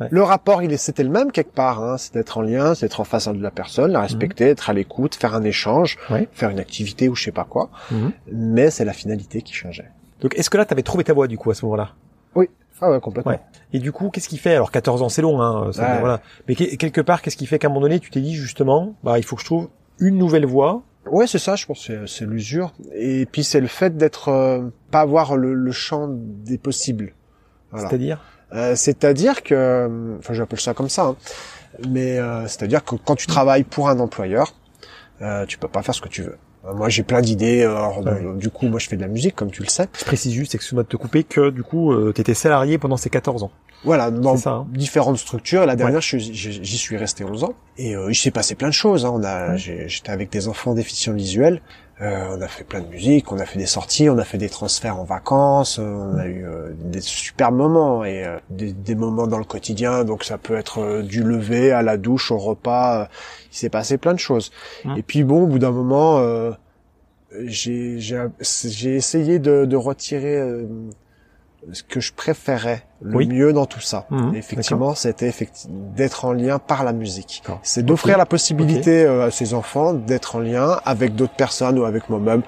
Ouais. 0.00 0.06
Le 0.12 0.22
rapport, 0.22 0.62
il 0.62 0.72
est, 0.72 0.76
c'était 0.76 1.02
le 1.02 1.08
même 1.10 1.32
quelque 1.32 1.52
part. 1.52 1.82
Hein. 1.82 1.98
C'est 1.98 2.14
d'être 2.14 2.38
en 2.38 2.42
lien, 2.42 2.74
c'est 2.74 2.86
d'être 2.86 3.00
en 3.00 3.04
face 3.04 3.26
de 3.26 3.42
la 3.42 3.50
personne, 3.50 3.90
la 3.90 4.00
respecter, 4.02 4.44
être 4.50 4.70
à 4.70 4.72
l'écoute, 4.72 5.16
faire 5.16 5.34
un 5.34 5.42
échange, 5.42 5.98
Mhm. 6.08 6.16
Ouais. 6.16 6.28
faire 6.32 6.50
une 6.50 6.60
activité 6.60 7.08
ou 7.08 7.16
je 7.16 7.24
sais 7.24 7.32
pas 7.32 7.44
quoi. 7.44 7.70
Mhm. 7.90 8.12
Mais 8.32 8.70
c'est 8.70 8.84
la 8.84 8.92
finalité 8.92 9.42
qui 9.42 9.54
changeait. 9.54 9.88
Donc, 10.20 10.36
est-ce 10.38 10.50
que 10.50 10.56
là, 10.56 10.64
t'avais 10.64 10.82
trouvé 10.82 11.02
ta 11.04 11.12
voie 11.14 11.26
du 11.26 11.36
coup 11.36 11.50
à 11.50 11.54
ce 11.54 11.64
moment-là? 11.64 11.90
Ah 12.80 12.90
ouais, 12.92 13.00
complètement. 13.00 13.32
Ouais. 13.32 13.40
Et 13.72 13.80
du 13.80 13.90
coup, 13.90 14.08
qu'est-ce 14.10 14.28
qui 14.28 14.38
fait? 14.38 14.54
Alors, 14.54 14.70
14 14.70 15.02
ans, 15.02 15.08
c'est 15.08 15.20
long, 15.22 15.42
hein. 15.42 15.72
ça 15.72 15.94
Ouais. 15.94 15.98
voilà. 15.98 16.20
Mais 16.46 16.54
que- 16.54 16.76
quelque 16.76 17.00
part, 17.00 17.22
qu'est-ce 17.22 17.36
qui 17.36 17.46
fait 17.46 17.58
qu'à 17.58 17.66
un 17.66 17.70
moment 17.70 17.80
donné, 17.80 17.98
tu 17.98 18.08
t'es 18.10 18.20
dit 18.20 18.34
justement, 18.36 18.94
bah, 19.02 19.18
il 19.18 19.24
faut 19.24 19.34
que 19.34 19.42
je 19.42 19.46
trouve 19.46 19.68
une 19.98 20.16
nouvelle 20.16 20.46
voie? 20.46 20.82
Ouais, 21.10 21.26
c'est 21.26 21.38
ça, 21.40 21.56
je 21.56 21.66
pense, 21.66 21.84
c'est, 21.86 22.06
c'est 22.06 22.24
l'usure. 22.24 22.72
Et 22.94 23.26
puis 23.26 23.42
c'est 23.42 23.60
le 23.60 23.66
fait 23.66 23.96
d'être, 23.96 24.28
euh, 24.28 24.68
pas 24.92 25.00
avoir 25.00 25.36
le, 25.36 25.54
le 25.54 25.72
champ 25.72 26.06
des 26.08 26.56
possibles. 26.58 27.14
Voilà. 27.72 27.88
C'est-à-dire? 27.88 28.20
Euh, 28.52 28.76
c'est-à-dire 28.76 29.42
que, 29.42 29.54
euh, 29.54 30.16
enfin, 30.18 30.34
j'appelle 30.34 30.60
ça 30.60 30.72
comme 30.72 30.88
ça, 30.88 31.06
hein, 31.06 31.16
mais 31.88 32.18
euh, 32.18 32.42
c'est-à-dire 32.46 32.84
que 32.84 32.94
quand 32.94 33.16
tu 33.16 33.26
travailles 33.26 33.64
pour 33.64 33.88
un 33.88 33.98
employeur, 33.98 34.54
euh, 35.20 35.44
tu 35.46 35.58
peux 35.58 35.66
pas 35.68 35.82
faire 35.82 35.94
ce 35.94 36.00
que 36.00 36.08
tu 36.08 36.22
veux. 36.22 36.36
Euh, 36.66 36.74
Moi, 36.74 36.88
j'ai 36.88 37.02
plein 37.02 37.20
d'idées. 37.20 37.62
euh, 37.62 37.86
Ouais. 38.00 38.24
euh, 38.24 38.34
Du 38.34 38.50
coup, 38.50 38.66
moi, 38.68 38.78
je 38.78 38.88
fais 38.88 38.96
de 38.96 39.00
la 39.02 39.08
musique, 39.08 39.34
comme 39.36 39.50
tu 39.50 39.62
le 39.62 39.68
sais. 39.68 39.88
Je 39.98 40.04
précise 40.04 40.32
juste, 40.32 40.54
excuse-moi 40.54 40.82
de 40.82 40.88
te 40.88 40.96
couper, 40.96 41.24
que 41.24 41.50
du 41.50 41.62
coup, 41.62 41.92
euh, 41.92 42.12
t'étais 42.12 42.34
salarié 42.34 42.78
pendant 42.78 42.96
ces 42.96 43.10
14 43.10 43.42
ans. 43.42 43.50
Voilà, 43.84 44.10
dans 44.10 44.36
ça, 44.36 44.50
hein. 44.50 44.66
différentes 44.72 45.18
structures. 45.18 45.64
La 45.64 45.76
dernière, 45.76 46.00
j'y 46.00 46.78
suis 46.78 46.96
resté 46.96 47.24
11 47.24 47.44
ans. 47.44 47.54
Et 47.76 47.94
euh, 47.94 48.10
il 48.10 48.14
s'est 48.16 48.32
passé 48.32 48.56
plein 48.56 48.68
de 48.68 48.72
choses. 48.74 49.04
Hein. 49.06 49.12
On 49.14 49.22
a, 49.22 49.52
Ouais. 49.52 49.56
j'étais 49.58 50.10
avec 50.10 50.30
des 50.30 50.48
enfants 50.48 50.74
déficients 50.74 51.12
visuels. 51.12 51.62
Euh, 52.00 52.36
on 52.36 52.40
a 52.40 52.46
fait 52.46 52.62
plein 52.62 52.80
de 52.80 52.86
musique, 52.86 53.32
on 53.32 53.38
a 53.40 53.44
fait 53.44 53.58
des 53.58 53.66
sorties, 53.66 54.08
on 54.08 54.18
a 54.18 54.24
fait 54.24 54.38
des 54.38 54.48
transferts 54.48 55.00
en 55.00 55.02
vacances, 55.02 55.80
euh, 55.80 55.82
on 55.82 56.16
a 56.16 56.26
eu 56.26 56.46
euh, 56.46 56.70
des 56.78 57.00
super 57.00 57.50
moments 57.50 58.04
et 58.04 58.24
euh, 58.24 58.38
des, 58.50 58.72
des 58.72 58.94
moments 58.94 59.26
dans 59.26 59.38
le 59.38 59.44
quotidien. 59.44 60.04
Donc 60.04 60.22
ça 60.22 60.38
peut 60.38 60.56
être 60.56 60.78
euh, 60.80 61.02
du 61.02 61.24
lever 61.24 61.72
à 61.72 61.82
la 61.82 61.96
douche, 61.96 62.30
au 62.30 62.38
repas. 62.38 63.02
euh, 63.02 63.06
il 63.50 63.56
s'est 63.56 63.68
passé 63.68 63.98
plein 63.98 64.14
de 64.14 64.20
choses. 64.20 64.52
Mmh. 64.84 64.96
Et 64.98 65.02
puis 65.02 65.24
bon, 65.24 65.42
au 65.42 65.46
bout 65.48 65.58
d'un 65.58 65.72
moment, 65.72 66.18
euh, 66.18 66.52
j'ai 67.46 67.98
essayé 68.84 69.38
de, 69.40 69.64
de 69.64 69.76
retirer 69.76 70.36
euh, 70.36 70.66
ce 71.72 71.82
que 71.82 72.00
je 72.00 72.12
préférais 72.12 72.82
le 73.00 73.16
Oui. 73.16 73.26
mieux 73.28 73.52
dans 73.52 73.66
tout 73.66 73.80
ça. 73.80 74.06
Et 74.34 74.38
effectivement, 74.38 74.94
c'était 74.94 75.32
d'être 75.68 76.24
en 76.24 76.32
lien 76.32 76.58
par 76.58 76.84
la 76.84 76.92
musique. 76.92 77.42
C'est 77.62 77.84
d'offrir 77.84 78.18
la 78.18 78.26
possibilité 78.26 79.04
euh, 79.04 79.26
à 79.26 79.30
ses 79.30 79.54
enfants 79.54 79.92
d'être 79.94 80.36
en 80.36 80.40
lien 80.40 80.80
avec 80.84 81.14
d'autres 81.14 81.34
personnes 81.36 81.78
ou 81.78 81.84
avec 81.84 82.08
moi-même 82.08 82.42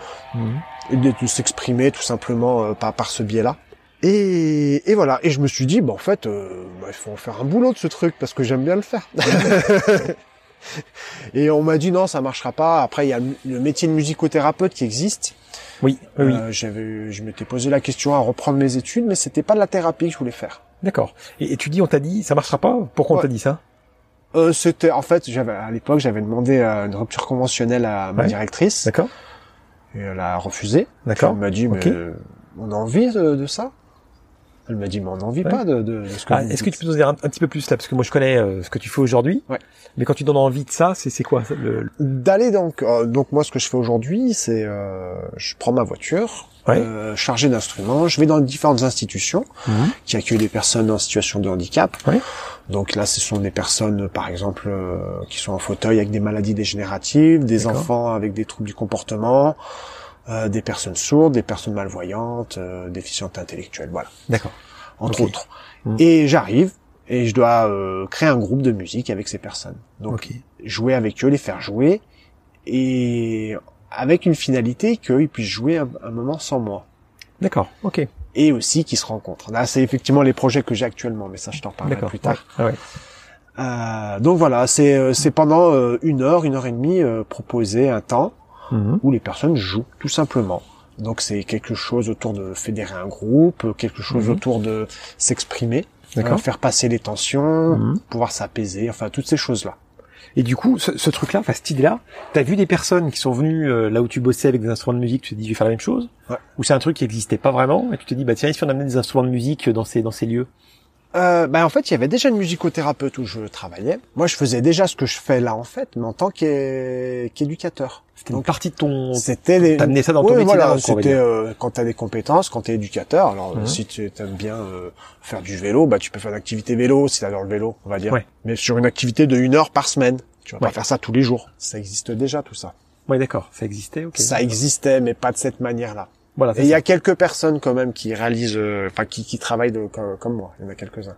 et 0.91 0.97
de, 0.97 1.13
de 1.21 1.27
s'exprimer 1.27 1.91
tout 1.91 2.03
simplement 2.03 2.65
euh, 2.65 2.73
par, 2.75 2.93
par 2.95 3.11
ce 3.11 3.23
biais-là. 3.23 3.57
Et, 4.03 4.91
et 4.91 4.95
voilà. 4.95 5.21
Et 5.23 5.31
je 5.31 5.41
me 5.41 5.47
suis 5.47 5.67
dit, 5.67 5.83
bah, 5.83 5.93
en 5.93 5.99
fait, 5.99 6.27
euh, 6.27 6.65
bah, 6.81 6.87
il 6.89 6.95
faut 6.95 7.11
en 7.13 7.17
faire 7.17 7.41
un 7.41 7.45
boulot 7.45 7.73
de 7.75 7.79
ce 7.79 7.87
truc 7.87 8.15
parce 8.19 8.33
que 8.33 8.43
j'aime 8.43 8.65
bien 8.65 8.75
le 8.77 8.83
faire. 8.83 9.07
et 11.35 11.51
on 11.51 11.63
m'a 11.63 11.79
dit 11.79 11.91
non, 11.93 12.07
ça 12.07 12.21
marchera 12.21 12.53
pas. 12.53 12.83
Après, 12.83 13.07
il 13.07 13.11
y 13.11 13.13
a 13.13 13.21
le- 13.21 13.61
métier 13.61 13.89
de 13.89 13.93
musicothérapeute 13.93 14.73
qui 14.75 14.85
existe. 14.85 15.35
Oui, 15.83 15.99
oui, 16.19 16.27
oui. 16.27 16.35
Euh, 16.35 16.53
j'avais, 16.53 17.11
je 17.11 17.23
m'étais 17.23 17.45
posé 17.45 17.71
la 17.71 17.81
question 17.81 18.15
à 18.15 18.19
reprendre 18.19 18.59
mes 18.59 18.77
études, 18.77 19.05
mais 19.07 19.15
c'était 19.15 19.43
pas 19.43 19.55
de 19.55 19.59
la 19.61 19.67
thérapie 19.67 20.07
que 20.07 20.13
je 20.13 20.19
voulais 20.19 20.31
faire. 20.31 20.63
D'accord. 20.83 21.15
Et, 21.41 21.53
et 21.53 21.57
tu 21.57 21.71
dis, 21.71 21.81
on 21.83 21.87
t'a 21.87 21.99
dit, 22.01 22.23
ça 22.23 22.35
marchera 22.35 22.59
pas? 22.59 22.77
Pourquoi 22.95 23.19
on 23.19 23.21
t'a 23.21 23.29
dit 23.29 23.39
ça? 23.39 23.61
Euh, 24.37 24.53
c'était 24.53 24.91
en 24.93 25.03
fait, 25.03 25.29
j'avais 25.29 25.53
à 25.53 25.71
l'époque, 25.73 25.99
j'avais 25.99 26.21
demandé 26.21 26.59
euh, 26.59 26.87
une 26.87 26.95
rupture 26.95 27.27
conventionnelle 27.27 27.85
à 27.85 28.13
ma 28.13 28.23
Ouais. 28.23 28.29
directrice 28.29 28.85
D'accord 28.85 29.09
et 29.97 29.99
elle 30.01 30.21
a 30.21 30.37
refusé. 30.37 30.87
D'accord. 31.05 31.33
Elle 31.33 31.39
m'a 31.39 31.51
dit 31.51 31.67
mais 31.67 31.85
euh, 31.89 32.13
on 32.57 32.71
a 32.71 32.75
envie 32.77 33.11
de, 33.11 33.35
de 33.35 33.47
ça. 33.47 33.73
Elle 34.71 34.77
m'a 34.77 34.87
dit 34.87 35.01
mais 35.01 35.09
on 35.09 35.21
envie 35.21 35.43
Ouais. 35.45 35.51
pas 35.51 35.65
de, 35.65 35.83
de, 35.83 36.03
de 36.05 36.09
ce 36.09 36.25
que 36.25 36.33
Ah, 36.33 36.45
Est-ce 36.45 36.63
que 36.63 36.71
tu 36.71 36.79
peux 36.79 36.87
nous 36.87 36.95
dire 36.95 37.09
un, 37.09 37.13
un 37.13 37.29
petit 37.29 37.41
peu 37.41 37.49
plus 37.49 37.69
là? 37.69 37.77
Parce 37.77 37.89
que 37.89 37.95
moi, 37.97 38.05
je 38.05 38.11
connais 38.11 38.37
euh, 38.39 38.63
ce 38.63 38.71
que 38.71 38.79
tu 38.79 38.89
fais 38.89 39.01
aujourd'hui. 39.01 39.43
Ouais. 39.49 39.59
Mais 39.97 40.05
quand 40.05 40.15
tu 40.15 40.23
donnes 40.25 40.37
envie 40.37 40.65
de 40.65 40.71
ça, 40.71 40.93
c'est 40.95 41.11
c'est 41.11 41.25
quoi 41.25 41.43
ça, 41.45 41.55
le, 41.61 41.83
le- 41.83 41.91
d'aller 41.99 42.51
donc 42.53 42.83
euh, 42.83 43.05
donc 43.07 43.33
moi 43.33 43.43
ce 43.45 43.51
que 43.51 43.59
je 43.59 43.69
fais 43.69 43.77
aujourd'hui 43.77 44.33
c'est 44.35 44.63
euh, 44.65 45.15
je 45.37 45.55
prends 45.59 45.73
ma 45.73 45.83
voiture 45.83 46.47
Ouais. 46.69 46.77
euh, 46.79 47.17
chargée 47.17 47.49
d'instruments 47.49 48.07
je 48.07 48.21
vais 48.21 48.27
dans 48.27 48.39
différentes 48.39 48.83
institutions 48.83 49.45
qui 50.05 50.17
accueillent 50.19 50.37
des 50.39 50.49
personnes 50.49 50.91
en 50.91 50.99
situation 50.99 51.41
de 51.41 51.49
handicap 51.49 51.97
Ouais. 52.07 52.21
donc 52.69 52.95
là 52.95 53.07
ce 53.07 53.19
sont 53.21 53.39
des 53.39 53.51
personnes 53.51 54.09
par 54.09 54.29
exemple 54.29 54.69
euh, 54.69 54.99
qui 55.31 55.39
sont 55.39 55.53
en 55.53 55.59
fauteuil 55.59 55.97
avec 55.97 56.11
des 56.11 56.21
maladies 56.21 56.55
dégénératives 56.55 57.45
des 57.45 57.65
D'accord. 57.65 57.81
enfants 57.81 58.13
avec 58.13 58.35
des 58.35 58.45
troubles 58.45 58.69
du 58.69 58.75
comportement 58.75 59.57
euh, 60.31 60.49
des 60.49 60.63
personnes 60.63 60.97
sourdes 60.97 61.35
des 61.35 61.43
personnes 61.43 61.75
malvoyantes 61.75 62.57
euh, 62.59 62.89
déficientes 62.89 63.37
intellectuelles 63.39 63.91
voilà 63.91 64.09
D'accord. 64.29 64.53
entre 64.99 65.21
autres 65.23 65.49
Mhm. 65.87 65.97
et 65.99 66.29
j'arrive 66.29 66.73
et 67.09 67.27
je 67.27 67.35
dois 67.35 67.67
euh, 67.69 68.07
créer 68.07 68.29
un 68.29 68.37
groupe 68.37 68.61
de 68.63 68.71
musique 68.73 69.09
avec 69.11 69.29
ces 69.29 69.39
personnes 69.39 69.77
donc 69.99 70.13
Ok. 70.15 70.29
jouer 70.65 70.95
avec 70.95 71.25
eux, 71.25 71.29
les 71.29 71.39
faire 71.39 71.61
jouer, 71.61 72.03
et 72.67 73.57
avec 73.91 74.27
une 74.27 74.35
finalité 74.35 74.97
qu'ils 74.99 75.29
puissent 75.29 75.49
jouer 75.49 75.79
un, 75.79 75.89
un 76.05 76.11
moment 76.11 76.39
sans 76.39 76.61
moi. 76.61 76.87
D'accord. 77.41 77.69
Ok. 77.83 78.07
Et 78.35 78.53
aussi 78.53 78.85
qu'ils 78.85 78.99
se 78.99 79.07
rencontrent. 79.07 79.51
Là, 79.51 79.67
c'est 79.67 79.83
effectivement 79.83 80.23
les 80.23 80.33
projets 80.35 80.63
que 80.63 80.75
j'ai 80.75 80.85
actuellement, 80.85 81.29
mais 81.29 81.39
ça, 81.39 81.51
je 81.51 81.61
t'en 81.63 81.71
parlerai 81.71 82.07
plus 82.07 82.19
tard. 82.21 82.45
Ah 82.59 82.67
ouais. 82.67 82.75
Euh, 83.59 84.21
donc 84.21 84.39
voilà, 84.39 84.67
c'est 84.67 84.95
euh, 84.95 85.13
c'est 85.13 85.31
pendant 85.33 85.73
euh, 85.73 85.99
une 86.03 86.23
heure, 86.23 86.45
une 86.45 86.55
heure 86.55 86.67
et 86.67 86.73
demie 86.73 87.03
euh, 87.03 87.25
proposer 87.29 87.89
un 87.89 88.01
temps 88.01 88.33
Mhm. 88.71 89.01
où 89.03 89.11
les 89.11 89.21
personnes 89.21 89.57
jouent, 89.57 89.85
tout 89.99 90.09
simplement. 90.09 90.63
Donc 90.99 91.21
c'est 91.21 91.45
quelque 91.45 91.75
chose 91.75 92.11
autour 92.11 92.33
de 92.35 92.53
fédérer 92.55 92.95
un 92.95 93.07
groupe, 93.07 93.75
quelque 93.77 94.03
chose 94.03 94.27
Mhm. 94.27 94.33
autour 94.33 94.61
de 94.61 94.87
s'exprimer, 95.19 95.87
euh, 96.17 96.37
faire 96.37 96.59
passer 96.59 96.89
les 96.89 96.99
tensions, 96.99 97.77
Mhm. 97.77 97.99
pouvoir 98.11 98.33
s'apaiser, 98.33 98.91
enfin 98.91 99.09
toutes 99.11 99.27
ces 99.27 99.37
choses-là. 99.37 99.77
Et 100.37 100.43
du 100.45 100.55
coup, 100.55 100.79
ce, 100.79 100.97
ce 100.97 101.11
truc-là, 101.11 101.41
enfin 101.41 101.53
cette 101.53 101.71
idée-là, 101.71 101.99
t'as 102.33 102.43
vu 102.43 102.55
des 102.55 102.67
personnes 102.67 103.11
qui 103.11 103.19
sont 103.19 103.33
venues 103.33 103.69
euh, 103.69 103.89
là 103.91 104.01
où 104.03 104.07
tu 104.09 104.21
bossais 104.21 104.47
avec 104.49 104.61
des 104.61 104.69
instruments 104.69 104.95
de 104.95 105.01
musique, 105.01 105.23
tu 105.23 105.35
te 105.35 105.41
dis 105.41 105.45
je 105.45 105.49
vais 105.51 105.55
faire 105.55 105.65
la 105.67 105.71
même 105.73 105.81
chose 105.81 106.09
Ouais. 106.29 106.37
Ou 106.59 106.63
c'est 106.63 106.75
un 106.75 106.79
truc 106.79 106.97
qui 106.97 107.05
existait 107.05 107.39
pas 107.39 107.51
vraiment 107.51 107.91
et 107.93 107.97
tu 107.99 108.05
te 108.05 108.15
dis 108.15 108.25
bah 108.25 108.35
tiens, 108.37 108.53
si 108.53 108.63
on 108.63 108.69
amenait 108.69 108.85
des 108.85 108.97
instruments 108.97 109.25
de 109.25 109.31
musique 109.31 109.69
dans 109.71 109.85
ces 109.85 110.03
dans 110.03 110.13
ces 110.13 110.27
lieux 110.27 110.47
Euh, 111.17 111.49
ben 111.49 111.65
en 111.65 111.69
fait, 111.69 111.91
il 111.91 111.93
y 111.93 111.95
avait 111.95 112.07
déjà 112.09 112.29
une 112.29 112.37
musicothérapeute 112.37 113.19
où 113.19 113.25
je 113.25 113.41
travaillais. 113.41 113.99
Moi, 114.15 114.29
je 114.29 114.37
faisais 114.37 114.61
déjà 114.61 114.87
ce 114.87 114.95
que 114.95 115.07
je 115.07 115.19
fais 115.19 115.41
là 115.41 115.57
en 115.57 115.65
fait, 115.65 115.89
mais 115.97 116.05
en 116.07 116.13
tant 116.13 116.31
qu'é- 116.31 117.33
qu'éducateur. 117.35 118.05
C'était 118.15 118.31
une 118.31 118.37
Donc, 118.37 118.45
partie 118.47 118.71
de 118.71 118.75
ton 118.77 119.15
C'était 119.15 119.59
les... 119.59 119.77
T'as 119.79 119.85
amené 119.85 120.03
ça 120.03 120.13
dans 120.13 120.23
ton 120.23 120.29
Oui, 120.35 120.45
métier 120.45 120.55
voilà, 120.57 120.79
c'était 120.79 121.15
euh, 121.15 121.53
quand 121.59 121.71
tu 121.73 121.81
as 121.81 121.85
des 121.85 121.95
compétences, 121.95 122.49
quand 122.51 122.63
tu 122.63 122.71
es 122.71 122.75
éducateur. 122.75 123.29
Alors 123.29 123.57
Mhm. 123.57 123.67
si 123.67 123.87
tu 123.87 124.11
aimes 124.19 124.35
bien 124.35 124.57
euh, 124.57 124.91
faire 125.23 125.41
du 125.43 125.57
vélo, 125.57 125.87
bah 125.87 125.99
tu 125.99 126.11
peux 126.11 126.21
faire 126.21 126.31
une 126.31 126.37
activité 126.37 126.77
vélo 126.77 127.09
si 127.09 127.21
tu 127.21 127.25
adores 127.25 127.43
le 127.45 127.49
vélo, 127.49 127.77
on 127.87 127.89
va 127.89 127.99
dire. 127.99 128.13
Ouais. 128.13 128.27
Mais 128.45 128.55
sur 128.57 128.79
une 128.79 128.87
activité 128.87 129.27
de 129.27 129.37
une 129.37 129.55
heure 129.57 129.71
par 129.71 129.89
semaine. 129.89 130.19
Tu 130.45 130.55
vas 130.55 130.61
Ouais. 130.61 130.69
pas 130.69 130.73
faire 130.73 130.87
ça 130.87 130.99
tous 130.99 131.13
les 131.13 131.23
jours. 131.23 131.49
Ça 131.59 131.79
existe 131.79 132.11
déjà 132.11 132.43
tout 132.43 132.55
ça. 132.55 132.75
Ouais, 133.09 133.19
d'accord, 133.19 133.49
ça 133.53 133.65
existait, 133.67 134.05
OK. 134.05 134.19
Ça 134.19 134.41
existait, 134.41 135.01
mais 135.01 135.15
pas 135.15 135.33
de 135.33 135.37
cette 135.37 135.59
manière-là. 135.61 136.09
Voilà, 136.41 136.59
Et 136.59 136.63
il 136.63 136.69
y 136.69 136.75
a 136.75 136.81
quelques 136.81 137.15
personnes 137.15 137.61
quand 137.61 137.75
même 137.75 137.93
qui 137.93 138.15
réalisent, 138.15 138.57
euh, 138.57 138.89
enfin 138.91 139.05
qui, 139.05 139.25
qui 139.25 139.39
travaillent 139.39 139.73
de, 139.73 139.87
comme, 139.87 140.17
comme 140.19 140.35
moi. 140.35 140.55
Il 140.59 140.65
y 140.65 140.69
en 140.69 140.71
a 140.71 140.75
quelques-uns. 140.75 141.17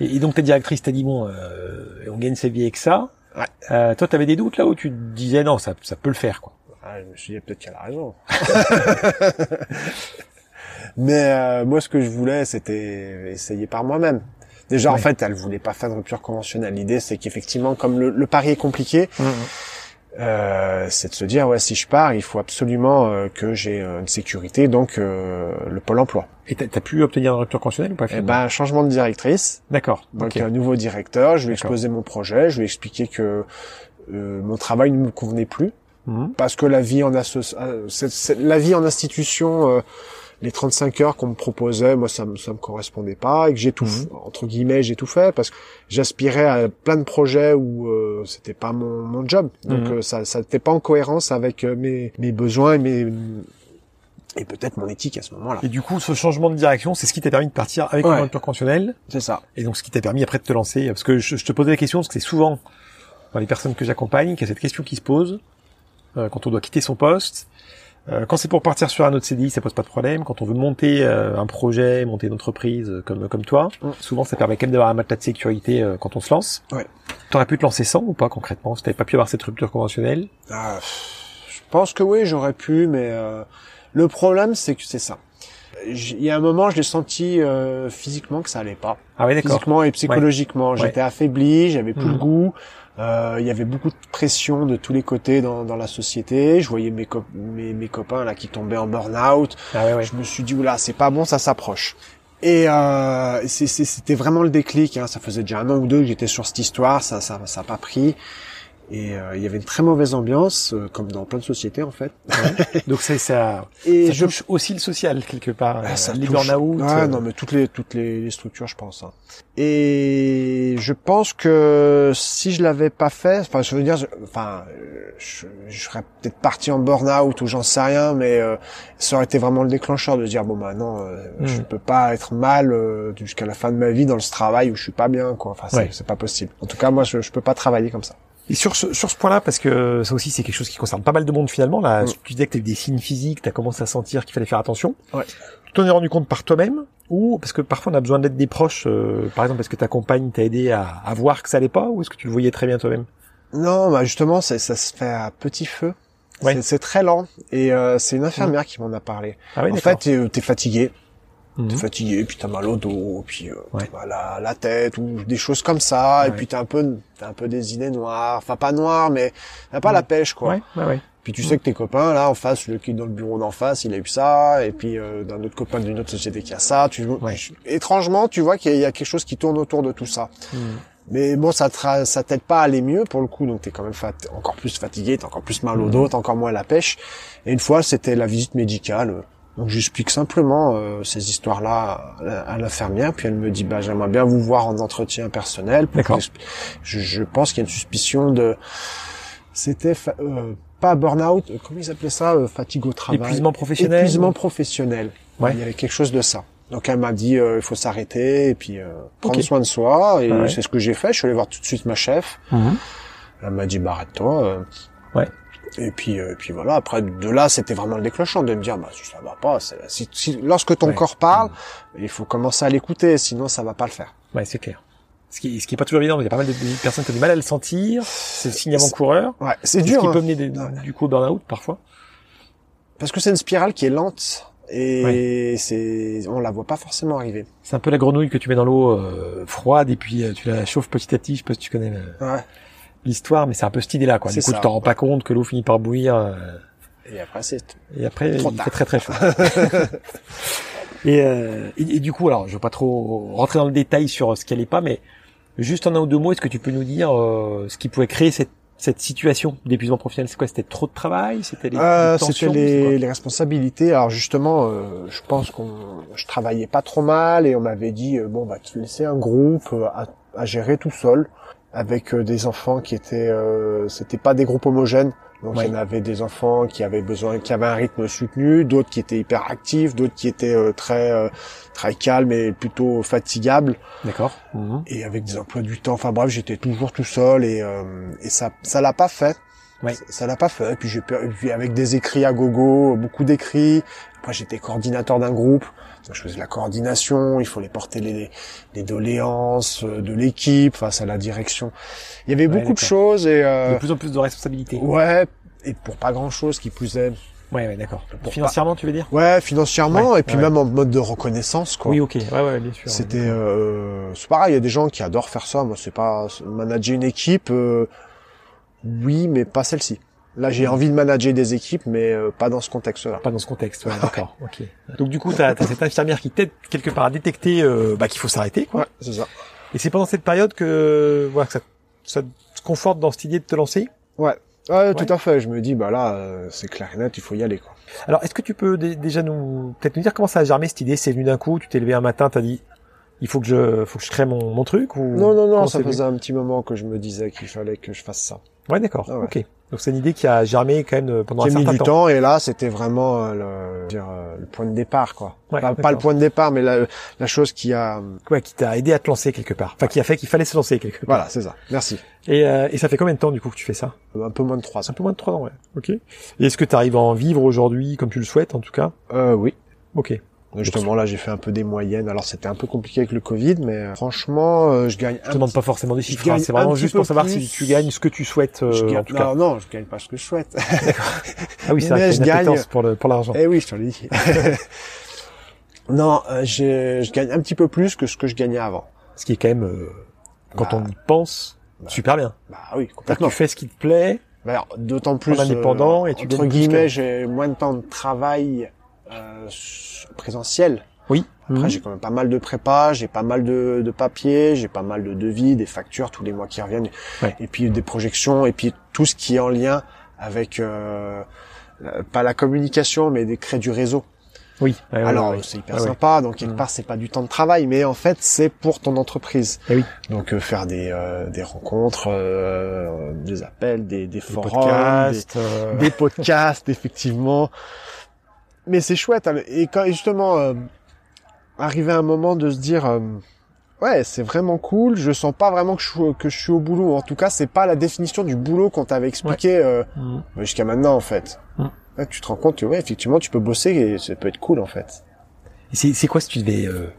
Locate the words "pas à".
182.42-182.62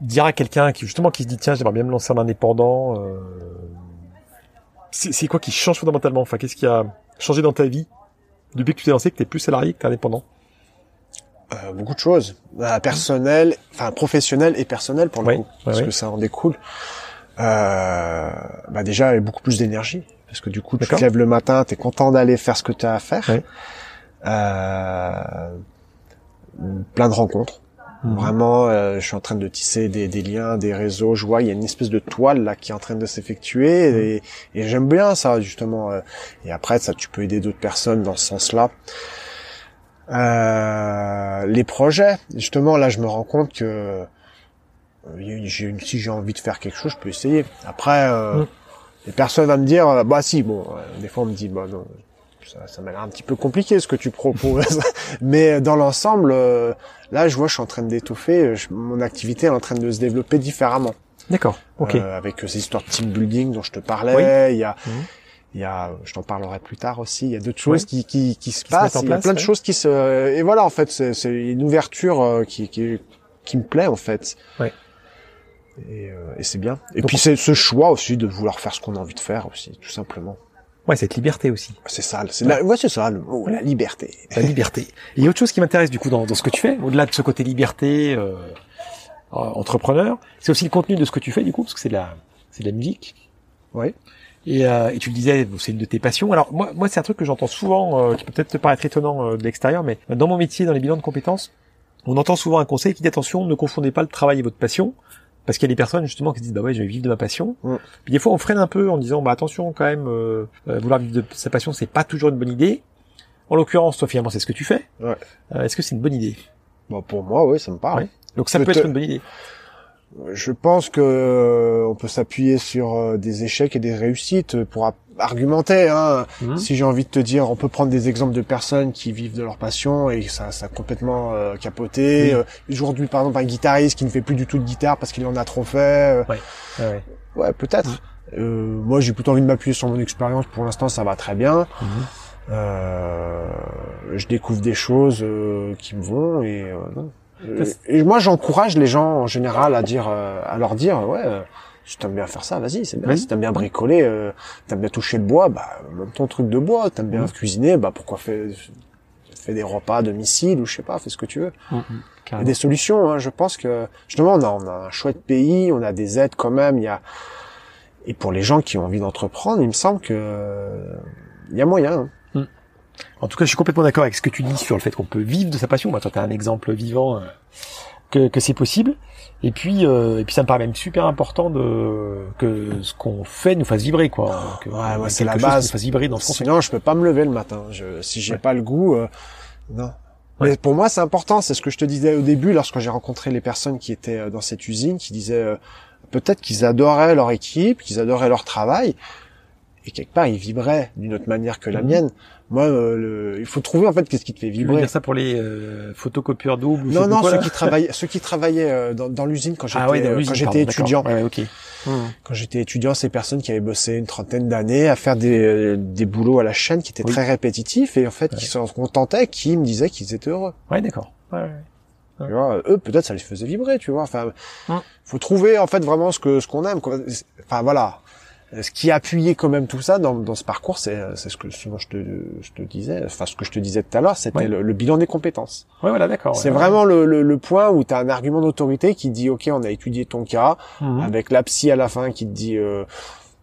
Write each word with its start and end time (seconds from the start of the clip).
dire 0.00 0.24
à 0.24 0.32
quelqu'un 0.32 0.72
qui 0.72 0.84
justement 0.86 1.10
qui 1.10 1.22
se 1.22 1.28
dit 1.28 1.36
tiens 1.38 1.54
j'aimerais 1.54 1.72
bien 1.72 1.84
me 1.84 1.90
lancer 1.90 2.12
en 2.12 2.18
indépendant. 2.18 3.00
euh, 3.00 3.18
c'est 4.90 5.12
c'est 5.12 5.28
quoi 5.28 5.40
qui 5.40 5.50
change 5.50 5.78
fondamentalement? 5.78 6.20
Enfin 6.20 6.36
qu'est-ce 6.36 6.56
qui 6.56 6.66
a 6.66 6.84
changé 7.18 7.42
dans 7.42 7.52
ta 7.52 7.64
vie 7.64 7.86
depuis 8.54 8.74
que 8.74 8.80
tu 8.80 8.84
t'es 8.84 8.90
lancé 8.90 9.10
que 9.10 9.16
t'es 9.16 9.24
plus 9.24 9.38
salarié 9.38 9.72
que 9.72 9.78
t'es 9.78 9.86
indépendant? 9.86 10.24
Euh, 11.52 11.72
beaucoup 11.72 11.94
de 11.94 11.98
choses. 11.98 12.36
Euh, 12.60 12.78
personnel, 12.80 13.56
enfin 13.74 13.90
professionnel 13.92 14.54
et 14.56 14.64
personnel 14.64 15.08
pour 15.08 15.22
le 15.22 15.28
Ouais, 15.28 15.36
coup, 15.36 15.42
ouais, 15.42 15.62
parce 15.64 15.82
que 15.82 15.90
ça 15.90 16.08
en 16.10 16.16
découle. 16.18 16.54
Euh, 17.40 18.30
bah 18.68 18.82
déjà, 18.84 19.10
il 19.12 19.14
y 19.14 19.18
a 19.18 19.20
beaucoup 19.20 19.42
plus 19.42 19.58
d'énergie, 19.58 20.04
parce 20.26 20.40
que 20.40 20.50
du 20.50 20.62
coup, 20.62 20.78
tu 20.78 20.86
te 20.86 20.94
lèves 20.96 21.16
le 21.16 21.26
matin, 21.26 21.64
t'es 21.64 21.76
content 21.76 22.12
d'aller 22.12 22.36
faire 22.36 22.56
ce 22.56 22.62
que 22.62 22.72
tu 22.72 22.86
as 22.86 22.94
à 22.94 22.98
faire. 23.00 23.28
Euh, 24.26 25.48
plein 26.94 27.08
de 27.08 27.14
rencontres. 27.14 27.60
Mhm. 28.04 28.14
Vraiment, 28.16 28.68
euh, 28.68 28.98
je 29.00 29.06
suis 29.06 29.16
en 29.16 29.20
train 29.20 29.34
de 29.34 29.46
tisser 29.48 29.88
des, 29.88 30.08
des 30.08 30.22
liens, 30.22 30.56
des 30.56 30.72
réseaux. 30.74 31.14
Je 31.14 31.26
vois, 31.26 31.42
il 31.42 31.48
y 31.48 31.50
a 31.50 31.52
une 31.52 31.64
espèce 31.64 31.90
de 31.90 31.98
toile 31.98 32.42
là 32.44 32.54
qui 32.56 32.72
est 32.72 32.74
en 32.74 32.78
train 32.78 32.94
de 32.94 33.06
s'effectuer, 33.06 33.90
Mhm. 33.90 33.98
et, 33.98 34.22
et 34.54 34.68
j'aime 34.68 34.88
bien 34.88 35.14
ça 35.14 35.40
justement. 35.40 35.90
euh. 35.90 36.00
Et 36.44 36.52
après, 36.52 36.78
ça, 36.78 36.94
tu 36.94 37.08
peux 37.08 37.22
aider 37.22 37.40
d'autres 37.40 37.58
personnes 37.60 38.02
dans 38.02 38.16
ce 38.16 38.26
sens-là. 38.26 38.70
Euh, 40.10 41.46
les 41.46 41.64
projets, 41.64 42.16
justement, 42.34 42.76
là, 42.76 42.88
je 42.88 42.98
me 42.98 43.06
rends 43.06 43.22
compte 43.24 43.52
que 43.52 44.04
euh, 45.18 45.48
si 45.48 45.98
j'ai 45.98 46.10
envie 46.10 46.32
de 46.32 46.38
faire 46.38 46.58
quelque 46.58 46.76
chose, 46.76 46.92
je 46.92 46.96
peux 46.98 47.08
essayer. 47.08 47.44
Après, 47.66 48.08
euh, 48.10 48.42
Mm. 48.42 48.46
les 49.06 49.12
personnes 49.12 49.46
vont 49.46 49.58
me 49.58 49.64
dire, 49.66 49.88
euh, 49.88 50.04
bah 50.04 50.22
si, 50.22 50.42
bon, 50.42 50.66
des 51.00 51.08
fois 51.08 51.22
on 51.24 51.26
me 51.26 51.32
dit, 51.34 51.48
bah 51.48 51.66
non, 51.70 51.84
ça, 52.46 52.66
ça 52.66 52.82
m'a 52.82 52.90
l'air 52.90 53.00
un 53.00 53.08
petit 53.08 53.22
peu 53.22 53.36
compliqué 53.36 53.78
ce 53.80 53.86
que 53.88 53.96
tu 53.96 54.10
proposes. 54.10 54.80
Mais 55.20 55.60
dans 55.60 55.76
l'ensemble, 55.76 56.32
euh, 56.32 56.74
là, 57.12 57.28
je 57.28 57.36
vois, 57.36 57.46
je 57.48 57.54
suis 57.54 57.62
en 57.62 57.66
train 57.66 57.82
d'étoffer, 57.82 58.54
mon 58.70 59.00
activité 59.00 59.46
est 59.46 59.50
en 59.50 59.60
train 59.60 59.76
de 59.76 59.90
se 59.90 60.00
développer 60.00 60.38
différemment. 60.38 60.94
D'accord. 61.30 61.58
Ok. 61.78 61.94
Euh, 61.94 62.16
avec 62.18 62.40
ces 62.40 62.58
histoires 62.58 62.82
de 62.82 62.88
team 62.90 63.06
building 63.10 63.52
dont 63.52 63.62
je 63.62 63.70
te 63.70 63.78
parlais, 63.78 64.52
il 64.52 64.58
y 64.58 64.64
a, 64.64 64.74
Mhm. 64.86 64.92
Il 65.54 65.60
y 65.60 65.64
a, 65.64 65.92
je 66.04 66.12
t'en 66.12 66.22
parlerai 66.22 66.58
plus 66.60 66.76
tard 66.76 66.98
aussi. 67.00 67.26
Il 67.26 67.32
y 67.32 67.36
a 67.36 67.40
d'autres 67.40 67.58
choses 67.60 67.82
Ouais. 67.82 67.86
qui, 67.86 68.04
qui, 68.04 68.36
qui 68.36 68.52
se 68.52 68.62
Qui 68.64 68.70
se 68.70 68.76
passent. 68.76 68.96
en 68.96 69.00
il 69.00 69.04
y 69.04 69.06
a 69.06 69.10
place, 69.16 69.22
plein 69.22 69.32
de 69.34 69.38
ouais. 69.38 69.44
choses 69.44 69.60
qui 69.60 69.72
se, 69.72 70.28
et 70.36 70.42
voilà, 70.42 70.64
en 70.64 70.70
fait, 70.70 70.90
c'est, 70.90 71.12
c'est 71.14 71.30
une 71.32 71.62
ouverture 71.62 72.20
euh, 72.22 72.44
qui, 72.44 72.68
qui, 72.68 72.98
qui 73.44 73.56
me 73.56 73.62
plaît 73.64 73.86
en 73.88 73.96
fait. 73.96 74.36
Ouais. 74.60 74.72
Et, 75.88 76.10
euh, 76.10 76.34
et 76.38 76.42
c'est 76.42 76.58
bien. 76.58 76.78
Et 76.94 77.00
Donc- 77.00 77.08
puis 77.08 77.18
c'est 77.18 77.36
ce 77.36 77.54
choix 77.54 77.90
aussi 77.90 78.16
de 78.16 78.26
vouloir 78.26 78.60
faire 78.60 78.74
ce 78.74 78.80
qu'on 78.80 78.96
a 78.96 78.98
envie 78.98 79.14
de 79.14 79.20
faire 79.20 79.46
aussi, 79.46 79.78
tout 79.80 79.90
simplement. 79.90 80.36
Ouais 80.88 80.96
cette 80.96 81.14
liberté 81.14 81.50
aussi. 81.50 81.74
C'est 81.86 82.02
ça, 82.02 82.24
c'est 82.30 82.44
la, 82.44 82.62
ouais, 82.62 82.76
c'est 82.76 82.88
ça 82.88 83.10
le 83.10 83.20
mot, 83.20 83.46
la 83.46 83.60
liberté. 83.60 84.16
La 84.34 84.42
liberté. 84.42 84.82
Et 84.82 84.86
il 85.18 85.24
y 85.24 85.26
a 85.26 85.30
autre 85.30 85.38
chose 85.38 85.52
qui 85.52 85.60
m'intéresse 85.60 85.90
du 85.90 85.98
coup 85.98 86.10
dans, 86.10 86.26
dans 86.26 86.34
ce 86.34 86.42
que 86.42 86.50
tu 86.50 86.60
fais, 86.60 86.78
au-delà 86.78 87.06
de 87.06 87.12
ce 87.14 87.22
côté 87.22 87.44
liberté, 87.44 88.14
euh, 88.14 88.32
euh, 88.32 89.36
entrepreneur, 89.36 90.18
c'est 90.40 90.50
aussi 90.50 90.64
le 90.64 90.70
contenu 90.70 90.96
de 90.96 91.04
ce 91.04 91.10
que 91.10 91.20
tu 91.20 91.32
fais 91.32 91.42
du 91.44 91.52
coup, 91.52 91.62
parce 91.62 91.74
que 91.74 91.80
c'est 91.80 91.90
de 91.90 91.94
la, 91.94 92.16
c'est 92.50 92.62
de 92.64 92.68
la 92.70 92.74
musique. 92.76 93.14
Oui. 93.74 93.94
Et, 94.46 94.66
euh, 94.66 94.90
et 94.90 94.98
tu 94.98 95.10
le 95.10 95.14
disais, 95.14 95.46
c'est 95.58 95.72
une 95.72 95.78
de 95.78 95.84
tes 95.84 95.98
passions. 95.98 96.32
Alors 96.32 96.52
moi, 96.52 96.70
moi 96.74 96.88
c'est 96.88 96.98
un 96.98 97.02
truc 97.02 97.18
que 97.18 97.24
j'entends 97.24 97.46
souvent, 97.46 98.12
euh, 98.12 98.14
qui 98.14 98.24
peut 98.24 98.32
peut-être 98.32 98.48
te 98.48 98.58
paraître 98.58 98.84
étonnant 98.86 99.24
euh, 99.24 99.36
de 99.36 99.42
l'extérieur, 99.42 99.82
mais 99.82 99.98
dans 100.08 100.28
mon 100.28 100.38
métier, 100.38 100.64
dans 100.66 100.72
les 100.72 100.80
bilans 100.80 100.96
de 100.96 101.02
compétences, 101.02 101.52
on 102.06 102.16
entend 102.16 102.36
souvent 102.36 102.58
un 102.58 102.64
conseil 102.64 102.94
qui 102.94 103.02
dit 103.02 103.08
attention, 103.08 103.44
ne 103.44 103.54
confondez 103.54 103.90
pas 103.90 104.02
le 104.02 104.08
travail 104.08 104.38
et 104.38 104.42
votre 104.42 104.56
passion, 104.56 104.94
parce 105.46 105.58
qu'il 105.58 105.66
y 105.66 105.70
a 105.70 105.74
des 105.74 105.76
personnes 105.76 106.04
justement 106.04 106.32
qui 106.32 106.38
se 106.38 106.44
disent 106.44 106.52
bah 106.52 106.60
ouais, 106.60 106.74
je 106.74 106.82
vais 106.82 106.88
vivre 106.88 107.02
de 107.02 107.08
ma 107.08 107.16
passion. 107.16 107.56
Mm. 107.62 107.76
Puis 108.04 108.12
des 108.12 108.18
fois, 108.18 108.32
on 108.32 108.38
freine 108.38 108.58
un 108.58 108.66
peu 108.66 108.90
en 108.90 108.98
disant 108.98 109.22
bah 109.22 109.32
attention 109.32 109.72
quand 109.72 109.84
même, 109.84 110.06
euh, 110.06 110.46
euh, 110.68 110.78
vouloir 110.78 111.00
vivre 111.00 111.14
de 111.14 111.24
sa 111.32 111.50
passion, 111.50 111.72
c'est 111.72 111.86
pas 111.86 112.04
toujours 112.04 112.30
une 112.30 112.36
bonne 112.36 112.50
idée. 112.50 112.82
En 113.48 113.56
l'occurrence, 113.56 113.96
toi 113.98 114.06
finalement, 114.06 114.30
c'est 114.30 114.38
ce 114.38 114.46
que 114.46 114.52
tu 114.52 114.64
fais. 114.64 114.86
Ouais. 115.00 115.16
Euh, 115.54 115.64
Est-ce 115.64 115.76
que 115.76 115.82
c'est 115.82 115.94
une 115.94 116.00
bonne 116.00 116.14
idée? 116.14 116.36
Bon, 116.88 117.02
pour 117.02 117.24
moi, 117.24 117.44
oui, 117.46 117.58
ça 117.58 117.72
me 117.72 117.78
parle. 117.78 118.02
Ouais. 118.02 118.08
Donc 118.36 118.48
ça 118.48 118.60
peut 118.60 118.70
être 118.70 118.86
une 118.86 118.92
bonne 118.92 119.02
idée. 119.02 119.20
Je 120.32 120.50
pense 120.52 120.88
que 120.90 121.00
euh, 121.00 121.86
on 121.88 121.94
peut 121.94 122.08
s'appuyer 122.08 122.58
sur 122.58 122.94
euh, 122.96 123.16
des 123.16 123.44
échecs 123.44 123.76
et 123.76 123.78
des 123.78 123.94
réussites 123.94 124.64
pour 124.64 124.86
a- 124.86 124.94
argumenter. 125.18 125.88
Hein. 125.88 126.26
Mhm. 126.42 126.56
Si 126.56 126.74
j'ai 126.74 126.82
envie 126.82 127.04
de 127.04 127.10
te 127.10 127.20
dire, 127.20 127.48
on 127.48 127.54
peut 127.54 127.68
prendre 127.68 127.90
des 127.90 128.08
exemples 128.08 128.32
de 128.34 128.40
personnes 128.42 128.90
qui 128.92 129.12
vivent 129.12 129.36
de 129.36 129.42
leur 129.44 129.56
passion 129.56 130.10
et 130.10 130.22
ça, 130.22 130.50
ça 130.50 130.66
a 130.66 130.68
complètement 130.68 131.32
euh, 131.34 131.54
capoté. 131.56 132.34
Euh, 132.34 132.42
Aujourd'hui, 132.68 133.06
par 133.06 133.20
exemple, 133.20 133.38
un 133.38 133.44
guitariste 133.44 133.96
qui 133.98 134.04
ne 134.04 134.10
fait 134.10 134.20
plus 134.20 134.34
du 134.34 134.46
tout 134.46 134.58
de 134.58 134.64
guitare 134.64 134.96
parce 134.96 135.12
qu'il 135.12 135.24
en 135.26 135.36
a 135.36 135.44
trop 135.44 135.62
fait. 135.62 135.78
euh, 135.78 136.24
Ouais, 136.28 136.38
ouais. 136.80 137.02
ouais, 137.36 137.52
peut-être. 137.52 138.02
Euh, 138.36 138.42
moi, 138.82 139.00
j'ai 139.00 139.12
plutôt 139.12 139.30
envie 139.30 139.42
de 139.42 139.46
m'appuyer 139.46 139.74
sur 139.74 139.88
mon 139.88 139.98
expérience. 140.00 140.44
Pour 140.46 140.64
l'instant, 140.64 140.88
ça 140.88 141.04
va 141.04 141.14
très 141.14 141.36
bien. 141.36 141.68
Mhm. 141.82 141.88
Euh, 142.50 143.48
je 144.16 144.26
découvre 144.26 144.60
des 144.60 144.74
choses 144.74 145.20
euh, 145.22 145.74
qui 145.78 145.94
me 145.94 146.02
vont 146.02 146.42
et, 146.42 146.62
euh, 146.64 146.76
non. 146.96 147.10
Euh, 147.48 147.64
et 147.86 148.02
moi 148.02 148.18
j'encourage 148.18 148.76
les 148.76 148.86
gens 148.86 149.20
en 149.22 149.26
général 149.26 149.74
à 149.74 149.82
dire 149.82 150.06
euh, 150.08 150.40
à 150.44 150.58
leur 150.58 150.74
dire 150.74 151.08
ouais 151.08 151.22
euh, 151.24 151.40
si 151.84 151.96
t'aimes 151.98 152.14
bien 152.14 152.26
faire 152.26 152.44
ça 152.44 152.58
vas-y 152.60 152.84
c'est 152.84 152.98
bien 153.00 153.08
si 153.16 153.26
t'aimes 153.26 153.40
bien 153.40 153.52
bricoler 153.52 154.02
euh, 154.02 154.32
t'aimes 154.66 154.80
bien 154.80 154.90
toucher 154.90 155.16
le 155.18 155.24
bois 155.24 155.48
bah 155.48 155.66
même 155.96 156.10
ton 156.10 156.26
truc 156.26 156.48
de 156.48 156.58
bois 156.58 156.90
t'aimes 156.90 157.08
bien 157.08 157.22
Mhm. 157.22 157.30
cuisiner 157.30 157.76
bah 157.76 157.92
pourquoi 157.94 158.18
faire 158.18 158.48
fais 159.34 159.54
des 159.54 159.62
repas 159.62 159.96
à 159.98 160.02
domicile 160.02 160.60
ou 160.60 160.66
je 160.66 160.76
sais 160.76 160.82
pas 160.82 160.98
fais 160.98 161.08
ce 161.08 161.16
que 161.16 161.24
tu 161.26 161.40
veux 161.40 161.52
il 162.32 162.38
y 162.38 162.42
a 162.42 162.44
des 162.44 162.54
solutions 162.54 163.10
hein, 163.10 163.18
je 163.18 163.30
pense 163.30 163.56
que 163.56 163.86
justement 164.06 164.34
on 164.34 164.42
a, 164.42 164.48
on 164.48 164.66
a 164.68 164.86
un 164.86 164.90
chouette 164.90 165.22
pays 165.24 165.72
on 165.72 165.82
a 165.82 165.92
des 165.92 166.18
aides 166.18 166.34
quand 166.36 166.50
même 166.50 166.76
il 166.78 166.84
y 166.84 166.88
a 166.88 167.00
et 168.06 168.12
pour 168.14 168.32
les 168.32 168.42
gens 168.42 168.60
qui 168.60 168.76
ont 168.76 168.84
envie 168.84 169.00
d'entreprendre 169.00 169.62
il 169.62 169.66
me 169.68 169.72
semble 169.72 170.00
que 170.00 170.12
euh, 170.14 170.94
il 171.50 171.56
y 171.56 171.62
a 171.62 171.66
moyen 171.66 171.92
hein. 171.92 172.10
En 173.20 173.28
tout 173.28 173.36
cas, 173.36 173.44
je 173.44 173.48
suis 173.50 173.56
complètement 173.56 173.82
d'accord 173.82 174.02
avec 174.02 174.14
ce 174.14 174.22
que 174.22 174.30
tu 174.30 174.42
dis 174.42 174.56
sur 174.56 174.76
le 174.76 174.80
fait 174.80 174.94
qu'on 174.94 175.04
peut 175.04 175.20
vivre 175.20 175.50
de 175.50 175.58
sa 175.58 175.66
passion. 175.66 175.90
Bah, 175.90 176.00
toi, 176.00 176.10
t'as 176.12 176.22
un 176.22 176.30
exemple 176.30 176.72
vivant 176.72 177.16
euh, 177.16 177.20
que, 178.10 178.28
que 178.28 178.40
c'est 178.40 178.54
possible. 178.54 178.94
Et 179.42 179.52
puis, 179.52 179.86
euh, 179.86 180.18
et 180.20 180.24
puis, 180.24 180.34
ça 180.34 180.42
me 180.42 180.46
paraît 180.46 180.58
même 180.60 180.74
super 180.74 181.06
important 181.06 181.48
de 181.50 182.18
que 182.38 182.82
ce 182.82 182.92
qu'on 182.94 183.24
fait 183.24 183.54
nous 183.54 183.64
fasse 183.64 183.82
vibrer, 183.82 184.08
quoi. 184.10 184.58
Que, 184.62 184.68
Ouais, 184.70 184.96
ouais, 185.02 185.10
c'est 185.10 185.24
la 185.24 185.36
base. 185.36 185.66
Nous 185.66 185.72
fasse 185.72 185.82
vibrer 185.82 186.08
dans 186.08 186.18
ce. 186.18 186.32
Sinon, 186.32 186.60
je 186.60 186.70
peux 186.70 186.80
pas 186.80 186.94
me 186.94 187.04
lever 187.04 187.24
le 187.24 187.30
matin. 187.30 187.64
Je, 187.70 188.02
si 188.02 188.20
j'ai 188.20 188.34
Ouais. 188.34 188.38
pas 188.38 188.52
le 188.52 188.62
goût, 188.62 188.94
euh, 188.96 189.08
non. 189.70 189.90
Mais 190.42 190.56
pour 190.56 190.74
moi, 190.74 190.88
c'est 190.88 191.02
important. 191.02 191.42
C'est 191.42 191.52
ce 191.54 191.60
que 191.60 191.68
je 191.70 191.76
te 191.78 191.84
disais 191.84 192.14
au 192.14 192.22
début, 192.22 192.52
lorsque 192.54 192.78
j'ai 192.78 192.88
rencontré 192.88 193.30
les 193.30 193.42
personnes 193.42 193.78
qui 193.78 193.92
étaient 193.92 194.18
euh, 194.18 194.30
dans 194.30 194.40
cette 194.40 194.66
usine, 194.68 194.96
qui 194.98 195.12
disaient 195.12 195.34
euh, 195.34 195.56
peut-être 196.10 196.40
qu'ils 196.40 196.64
adoraient 196.64 197.14
leur 197.14 197.30
équipe, 197.30 197.82
qu'ils 197.82 198.00
adoraient 198.00 198.30
leur 198.30 198.44
travail, 198.44 198.94
et 199.86 199.90
quelque 199.92 200.12
part, 200.12 200.26
ils 200.26 200.36
vibraient 200.36 200.90
d'une 200.96 201.14
autre 201.14 201.28
manière 201.28 201.58
que 201.58 201.70
la 201.70 201.80
Mhm. 201.82 201.88
mienne. 201.88 202.10
Moi, 202.50 202.64
euh, 202.64 202.96
le- 202.96 203.36
il 203.40 203.46
faut 203.46 203.60
trouver 203.60 203.86
en 203.86 203.92
fait 203.92 204.08
qu'est-ce 204.08 204.24
qui 204.24 204.34
te 204.34 204.40
fait 204.40 204.46
Tu 204.50 204.52
veux 204.52 204.58
vibrer. 204.64 204.76
dire 204.78 204.90
ça 204.90 205.00
pour 205.00 205.14
les 205.14 205.34
euh, 205.36 205.92
photocopieurs 205.94 206.58
doubles 206.58 206.88
Non, 206.90 207.06
non, 207.06 207.20
quoi, 207.20 207.30
ceux 207.30 207.38
qui 207.38 207.50
travaillaient, 207.50 207.92
ceux 207.92 208.06
qui 208.08 208.18
travaillaient 208.20 208.70
euh, 208.70 208.92
dans, 208.94 209.08
dans 209.08 209.24
l'usine 209.24 209.56
quand 209.56 209.68
j'étais 209.68 209.80
Ah 209.86 209.90
ouais, 209.90 210.04
euh, 210.04 210.22
quand 210.26 210.34
j'étais 210.34 210.62
étudiant. 210.62 211.04
Ouais, 211.04 211.14
ouais, 211.14 211.22
ok. 211.22 211.40
Quand 212.24 212.34
j'étais 212.34 212.60
étudiant, 212.60 212.92
ces 212.92 213.08
personnes 213.08 213.40
qui 213.40 213.52
avaient 213.52 213.60
bossé 213.60 213.94
une 213.94 214.06
trentaine 214.06 214.48
d'années 214.48 214.88
à 214.88 214.96
faire 214.96 215.16
des, 215.16 215.38
euh, 215.38 215.76
des 215.78 216.04
boulots 216.06 216.40
à 216.40 216.44
la 216.44 216.52
chaîne 216.52 216.82
qui 216.82 216.90
étaient 216.90 217.04
Oui. 217.06 217.12
très 217.12 217.24
répétitifs 217.24 217.96
et 217.96 218.06
en 218.06 218.10
fait 218.10 218.32
Ouais. 218.32 218.38
qui 218.38 218.46
s'en 218.46 218.66
contentaient, 218.66 219.28
qui 219.28 219.56
me 219.56 219.64
disaient 219.64 219.88
qu'ils 219.88 220.12
étaient 220.12 220.30
heureux. 220.30 220.52
Ouais, 220.70 220.82
d'accord. 220.82 221.12
Ouais. 221.32 221.48
Tu 222.18 222.30
vois, 222.32 222.60
eux 222.68 222.76
peut-être 222.76 223.06
ça 223.06 223.14
les 223.14 223.20
faisait 223.20 223.46
vibrer, 223.46 223.78
tu 223.78 223.92
vois. 223.92 224.02
Enfin, 224.02 224.32
Hum. 224.68 224.82
faut 225.04 225.18
trouver 225.18 225.56
en 225.58 225.66
fait 225.66 225.82
vraiment 225.82 226.12
ce 226.12 226.18
que 226.18 226.38
ce 226.40 226.46
qu'on 226.46 226.66
aime. 226.66 226.82
quoi. 226.82 226.98
Enfin 227.46 227.62
voilà. 227.62 228.00
Ce 228.62 228.70
qui 228.72 228.90
a 228.90 228.96
appuyé 228.96 229.36
quand 229.36 229.48
même 229.48 229.68
tout 229.68 229.80
ça 229.80 229.98
dans, 230.00 230.14
dans 230.14 230.34
ce 230.34 230.42
parcours, 230.42 230.78
c'est 230.78 230.98
c'est 231.14 231.28
ce 231.28 231.36
que 231.36 231.50
souvent 231.50 231.78
je 231.78 231.86
te 231.88 231.96
je 232.42 232.50
te 232.50 232.62
disais, 232.62 233.02
enfin 233.04 233.24
ce 233.24 233.36
que 233.36 233.44
je 233.44 233.52
te 233.52 233.60
disais 233.60 233.82
tout 233.84 233.96
à 233.96 234.00
l'heure, 234.00 234.16
c'était 234.16 234.38
Ouais. 234.38 234.48
le, 234.48 234.62
le 234.62 234.72
bilan 234.72 234.96
des 234.98 235.06
compétences. 235.06 235.68
Ouais, 235.84 235.90
voilà, 235.90 236.08
d'accord. 236.08 236.34
c'est 236.34 236.48
ouais, 236.50 236.54
vraiment 236.56 236.84
le, 236.84 237.04
le, 237.04 237.22
le 237.22 237.38
point 237.38 237.70
où 237.70 237.84
tu 237.84 237.94
as 237.94 237.98
un 237.98 238.08
argument 238.08 238.40
d'autorité 238.40 238.94
qui 238.96 239.10
dit 239.10 239.30
ok, 239.30 239.48
on 239.52 239.62
a 239.62 239.70
étudié 239.70 240.04
ton 240.04 240.24
cas. 240.24 240.56
Mhm. 240.80 241.00
avec 241.00 241.30
la 241.30 241.42
psy 241.44 241.70
à 241.70 241.76
la 241.76 241.88
fin 241.88 242.10
qui 242.10 242.26
te 242.26 242.32
dit 242.32 242.56
euh, 242.56 242.84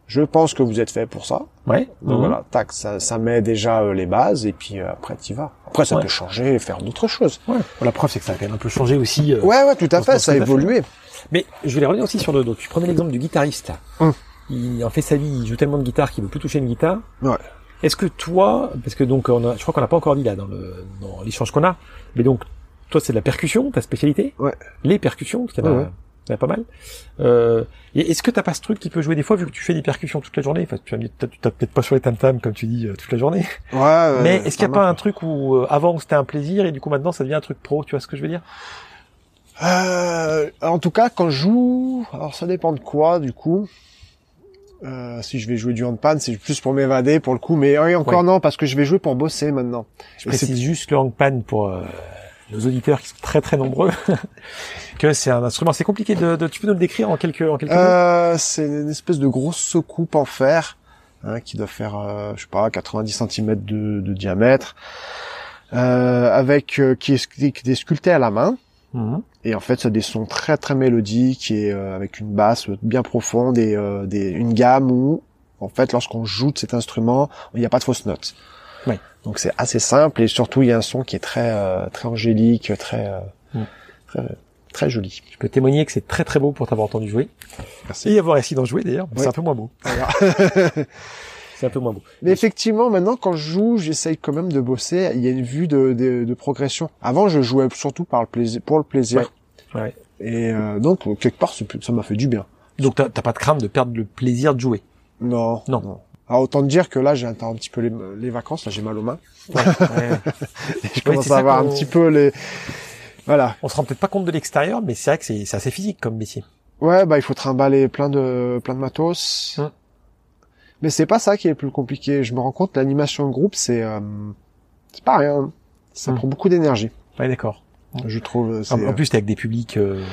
je 0.07 0.21
pense 0.21 0.53
que 0.53 0.61
vous 0.63 0.79
êtes 0.81 0.91
fait 0.91 1.05
pour 1.05 1.25
ça. 1.25 1.43
Ouais. 1.67 1.87
Donc 2.01 2.15
Mhm. 2.15 2.25
voilà, 2.27 2.43
tac, 2.51 2.73
ça, 2.73 2.99
ça 2.99 3.17
met 3.17 3.41
déjà 3.41 3.81
euh, 3.83 3.93
les 3.93 4.05
bases 4.07 4.45
et 4.45 4.51
puis 4.53 4.79
euh, 4.79 4.89
après 4.91 5.15
t'y 5.15 5.33
vas. 5.33 5.51
Après 5.67 5.85
ça 5.85 5.97
peut 5.99 6.07
changer 6.09 6.55
et 6.55 6.59
faire 6.59 6.79
d'autres 6.79 7.07
choses. 7.07 7.39
Ouais. 7.47 7.55
Bon, 7.79 7.85
la 7.85 7.91
preuve, 7.93 8.11
c'est 8.11 8.19
que 8.19 8.25
ça 8.25 8.33
a 8.33 8.35
quand 8.35 8.45
même 8.45 8.55
un 8.55 8.57
peu 8.57 8.67
changé 8.69 8.97
aussi. 8.97 9.33
euh, 9.33 9.39
Ouais 9.41 9.63
ouais, 9.63 9.75
tout 9.75 9.89
à 9.89 10.01
fait, 10.01 10.19
ça 10.19 10.33
a 10.33 10.35
évolué. 10.35 10.81
Mais 11.31 11.45
je 11.65 11.73
voulais 11.73 11.85
revenir 11.85 12.03
aussi 12.03 12.19
sur 12.19 12.31
le. 12.33 12.43
Donc, 12.43 12.57
tu 12.57 12.67
prenais 12.69 12.87
l'exemple 12.87 13.11
du 13.11 13.19
guitariste. 13.19 13.71
Hum. 13.99 14.13
Il 14.49 14.83
en 14.85 14.89
fait 14.89 15.01
sa 15.01 15.15
vie, 15.17 15.27
il 15.41 15.47
joue 15.47 15.55
tellement 15.55 15.77
de 15.77 15.83
guitare 15.83 16.11
qu'il 16.11 16.23
veut 16.23 16.29
plus 16.29 16.39
toucher 16.39 16.59
une 16.59 16.67
guitare. 16.67 16.99
Ouais. 17.21 17.35
Est-ce 17.83 17.95
que 17.95 18.05
toi, 18.05 18.71
parce 18.83 18.95
que 18.95 19.03
donc 19.03 19.29
on 19.29 19.43
a, 19.49 19.55
je 19.55 19.61
crois 19.61 19.73
qu'on 19.73 19.81
n'a 19.81 19.87
pas 19.87 19.97
encore 19.97 20.15
dit 20.15 20.23
là 20.23 20.35
dans 20.35 20.45
le 20.47 20.85
dans 21.01 21.21
l'échange 21.23 21.51
qu'on 21.51 21.63
a, 21.63 21.75
mais 22.15 22.23
donc 22.23 22.41
toi 22.89 23.01
c'est 23.01 23.13
de 23.13 23.17
la 23.17 23.21
percussion, 23.21 23.69
ta 23.71 23.81
spécialité? 23.81 24.33
Ouais. 24.39 24.53
Les 24.83 24.97
percussions, 24.99 25.41
parce 25.45 25.53
qu'il 25.53 25.63
y 25.63 25.67
en 25.67 25.71
a, 25.71 25.73
Ouais, 25.75 25.83
ouais. 25.83 25.89
il 26.27 26.29
y 26.29 26.33
en 26.33 26.35
a 26.35 26.37
pas 26.37 26.47
mal. 26.47 26.63
Euh, 27.19 27.63
est-ce 27.93 28.23
que 28.23 28.31
t'as 28.31 28.41
pas 28.43 28.53
ce 28.53 28.61
truc 28.61 28.79
qui 28.79 28.89
peut 28.89 29.01
jouer 29.01 29.15
des 29.15 29.21
fois 29.23 29.35
vu 29.35 29.45
que 29.45 29.51
tu 29.51 29.63
fais 29.63 29.73
des 29.73 29.81
percussions 29.81 30.21
toute 30.21 30.35
la 30.37 30.41
journée? 30.43 30.61
Enfin, 30.63 30.77
tu 30.83 30.97
t'as- 31.19 31.27
t'as 31.41 31.51
peut-être 31.51 31.71
pas 31.71 31.81
sur 31.83 31.93
les 31.95 32.01
tam 32.01 32.15
tam 32.17 32.39
comme 32.41 32.53
tu 32.53 32.65
dis 32.67 32.87
euh, 32.87 32.95
toute 32.95 33.11
la 33.11 33.17
journée. 33.17 33.45
Ouais. 33.73 34.21
mais 34.23 34.37
est-ce 34.45 34.55
qu'il 34.57 34.63
y 34.67 34.71
a 34.71 34.73
pas 34.73 34.87
un 34.87 34.93
truc 34.95 35.21
où 35.21 35.55
euh, 35.57 35.67
avant 35.69 35.99
c'était 35.99 36.15
un 36.15 36.23
plaisir 36.23 36.65
et 36.65 36.71
du 36.71 36.79
coup 36.81 36.89
maintenant 36.89 37.11
ça 37.11 37.23
devient 37.23 37.35
un 37.35 37.41
truc 37.41 37.61
pro 37.61 37.83
Tu 37.83 37.91
vois 37.91 37.99
ce 37.99 38.07
que 38.07 38.15
je 38.17 38.21
veux 38.23 38.27
dire? 38.29 38.41
Euh, 39.63 40.49
En 40.61 40.79
tout 40.79 40.91
cas, 40.91 41.09
quand 41.09 41.29
je 41.29 41.37
joue, 41.41 42.07
alors 42.13 42.33
ça 42.35 42.45
dépend 42.47 42.73
de 42.73 42.79
quoi 42.79 43.19
du 43.19 43.33
coup. 43.33 43.67
Euh, 44.83 45.21
si 45.23 45.39
je 45.39 45.47
vais 45.47 45.57
jouer 45.57 45.73
du 45.73 45.83
handpan, 45.83 46.17
c'est 46.19 46.37
plus 46.37 46.59
pour 46.61 46.71
m'évader 46.73 47.19
pour 47.19 47.33
le 47.33 47.39
coup, 47.39 47.55
mais 47.55 47.79
oui, 47.79 47.95
encore 47.95 48.19
Ouais. 48.19 48.23
non 48.25 48.39
parce 48.39 48.57
que 48.57 48.65
je 48.67 48.77
vais 48.77 48.85
jouer 48.85 48.99
pour 48.99 49.15
bosser 49.15 49.51
maintenant. 49.51 49.85
Je 50.19 50.29
Et 50.29 50.31
c'est- 50.33 50.45
précise 50.45 50.61
juste 50.61 50.91
le 50.91 50.97
hangpan 50.97 51.41
pour 51.41 51.67
euh, 51.69 51.81
nos 52.51 52.59
auditeurs 52.59 53.01
qui 53.01 53.07
sont 53.09 53.15
très 53.21 53.41
très 53.41 53.57
nombreux, 53.57 53.89
que 54.99 55.13
c'est 55.13 55.31
un 55.31 55.43
instrument 55.43 55.71
assez 55.71 55.83
compliqué 55.83 56.13
de, 56.15 56.35
de- 56.35 56.47
Tu 56.47 56.59
peux 56.61 56.67
nous 56.67 56.73
le 56.73 56.79
décrire 56.79 57.09
en 57.09 57.17
quelques 57.17 57.41
en 57.41 57.57
quelques 57.57 57.71
mots? 57.71 57.77
Euh, 57.77 58.35
c'est 58.37 58.65
une 58.67 58.89
espèce 58.89 59.17
de 59.17 59.27
grosse 59.27 59.57
soucoupe 59.57 60.13
en 60.15 60.25
fer 60.25 60.77
hein, 61.23 61.39
qui 61.39 61.57
doit 61.57 61.65
faire, 61.67 61.97
euh, 61.97 62.33
je 62.35 62.41
sais 62.41 62.47
pas, 62.47 62.69
90 62.69 63.11
cm 63.27 63.55
de, 63.65 64.01
de 64.01 64.13
diamètre, 64.13 64.75
euh, 65.73 66.31
avec 66.31 66.79
euh, 66.79 66.95
qui, 66.95 67.13
est, 67.15 67.27
qui 67.27 67.71
est 67.71 67.75
sculpté 67.75 68.11
à 68.11 68.19
la 68.19 68.29
main. 68.31 68.57
Mhm. 68.93 69.21
Et 69.43 69.53
en 69.55 69.59
fait, 69.59 69.79
ça 69.81 69.87
a 69.89 69.91
des 69.91 70.01
sons 70.01 70.25
très 70.25 70.57
très 70.57 70.75
mélodiques 70.75 71.51
et 71.51 71.71
euh, 71.71 71.95
avec 71.95 72.19
une 72.19 72.33
basse 72.33 72.67
bien 72.81 73.03
profonde 73.03 73.57
et 73.57 73.75
euh, 73.75 74.05
des, 74.05 74.29
une 74.29 74.53
gamme 74.53 74.91
où, 74.91 75.21
en 75.59 75.67
fait, 75.69 75.91
lorsqu'on 75.93 76.25
joue 76.25 76.51
de 76.51 76.57
cet 76.57 76.73
instrument, 76.73 77.29
il 77.53 77.59
n'y 77.59 77.65
a 77.65 77.69
pas 77.69 77.79
de 77.79 77.83
fausses 77.83 78.05
notes. 78.05 78.35
Ouais. 78.85 78.99
Donc 79.23 79.39
c'est 79.39 79.51
assez 79.57 79.79
simple 79.79 80.21
et 80.21 80.27
surtout 80.27 80.61
il 80.61 80.69
y 80.69 80.71
a 80.71 80.77
un 80.77 80.81
son 80.81 81.03
qui 81.03 81.15
est 81.15 81.19
très 81.19 81.49
euh, 81.51 81.87
très 81.89 82.07
angélique, 82.07 82.71
très 82.79 83.07
euh, 83.07 83.19
Mm. 83.53 83.63
très 84.07 84.21
très 84.73 84.89
joli. 84.89 85.21
Je 85.31 85.37
peux 85.37 85.47
témoigner 85.49 85.85
que 85.85 85.91
c'est 85.93 86.05
très 86.07 86.23
très 86.25 86.39
beau 86.39 86.51
pour 86.51 86.67
t'avoir 86.67 86.85
entendu 86.85 87.07
jouer 87.09 87.29
Merci. 87.85 88.09
et 88.09 88.19
avoir 88.19 88.37
essayé 88.37 88.55
d'en 88.57 88.65
jouer 88.65 88.83
d'ailleurs. 88.83 89.07
Ouais. 89.15 89.21
C'est 89.23 89.27
un 89.27 89.31
peu 89.31 89.41
moins 89.41 89.55
beau. 89.55 89.69
C'est 91.59 91.65
un 91.65 91.69
peu 91.69 91.79
moins 91.79 91.93
beau. 91.93 92.01
Mais 92.21 92.31
effectivement, 92.31 92.89
maintenant, 92.89 93.15
quand 93.15 93.33
je 93.33 93.51
joue, 93.51 93.77
j'essaye 93.77 94.17
quand 94.17 94.33
même 94.33 94.51
de 94.51 94.61
bosser. 94.61 95.11
Il 95.15 95.21
y 95.21 95.27
a 95.27 95.31
une 95.31 95.43
vue 95.43 95.67
de, 95.67 95.93
de, 95.93 96.23
de 96.23 96.33
progression. 96.33 96.89
Avant, 97.01 97.29
je 97.29 97.41
jouais 97.41 97.67
surtout 97.73 98.03
par 98.03 98.21
le 98.21 98.27
plaisir, 98.27 98.61
pour 98.61 98.77
le 98.77 98.83
plaisir. 98.83 99.31
Ouais. 99.73 99.81
Ouais. 99.81 99.95
Et 100.19 100.51
euh, 100.51 100.79
donc, 100.79 100.99
quelque 101.19 101.37
part, 101.37 101.53
ça 101.53 101.93
m'a 101.93 102.03
fait 102.03 102.15
du 102.15 102.27
bien. 102.27 102.45
Donc 102.79 102.95
t'as 102.95 103.09
pas 103.09 103.33
de 103.33 103.39
crainte 103.39 103.59
de 103.59 103.67
perdre 103.67 103.95
le 103.95 104.05
plaisir 104.05 104.53
de 104.53 104.59
jouer? 104.59 104.83
Non. 105.19 105.63
Non. 105.67 105.99
Alors, 106.29 106.43
autant 106.43 106.61
te 106.61 106.67
dire 106.67 106.89
que 106.89 106.99
là, 106.99 107.15
j'ai 107.15 107.25
un 107.25 107.33
petit 107.33 107.69
peu 107.69 107.81
les, 107.81 107.91
les 108.19 108.29
vacances. 108.29 108.65
Là, 108.65 108.71
j'ai 108.71 108.81
mal 108.81 108.97
aux 108.97 109.01
mains. 109.01 109.17
Ouais, 109.53 109.63
ouais. 109.65 110.19
Je 110.93 111.01
commence 111.05 111.31
à 111.31 111.37
avoir 111.37 111.59
un 111.59 111.65
petit 111.69 111.85
peu 111.85 112.07
les... 112.09 112.31
Voilà. 113.25 113.55
On 113.63 113.67
se 113.67 113.75
rend 113.75 113.83
peut-être 113.83 113.99
pas 113.99 114.07
compte 114.07 114.25
de 114.25 114.31
l'extérieur, 114.31 114.81
mais 114.81 114.93
c'est 114.93 115.09
vrai 115.09 115.17
que 115.17 115.25
c'est 115.25 115.45
c'est 115.45 115.57
assez 115.57 115.71
physique 115.71 115.99
comme 115.99 116.17
métier. 116.17 116.43
Ouais, 116.81 117.05
bah, 117.05 117.17
il 117.17 117.21
faut 117.21 117.33
trimballer 117.33 117.87
plein 117.87 118.09
de, 118.09 118.59
plein 118.63 118.75
de 118.75 118.79
matos. 118.79 119.55
Hum. 119.57 119.71
Mais 120.81 120.89
c'est 120.89 121.05
pas 121.05 121.19
ça 121.19 121.37
qui 121.37 121.47
est 121.47 121.51
le 121.51 121.55
plus 121.55 121.71
compliqué. 121.71 122.23
Je 122.23 122.33
me 122.33 122.39
rends 122.39 122.51
compte, 122.51 122.77
l'animation 122.77 123.27
de 123.27 123.31
groupe, 123.33 123.55
c'est, 123.55 123.81
euh, 123.83 123.99
c'est 124.93 125.03
pas 125.03 125.17
rien. 125.17 125.51
Ça 125.93 126.11
Hum. 126.11 126.17
prend 126.17 126.27
beaucoup 126.27 126.49
d'énergie. 126.49 126.91
Ouais, 127.19 127.27
d'accord. 127.27 127.63
Je 128.05 128.19
trouve, 128.19 128.61
En, 128.69 128.83
en 128.87 128.93
plus 128.93 129.09
t'es 129.09 129.15
avec 129.17 129.25
des 129.25 129.35
publics. 129.35 129.77
euh, 129.77 130.03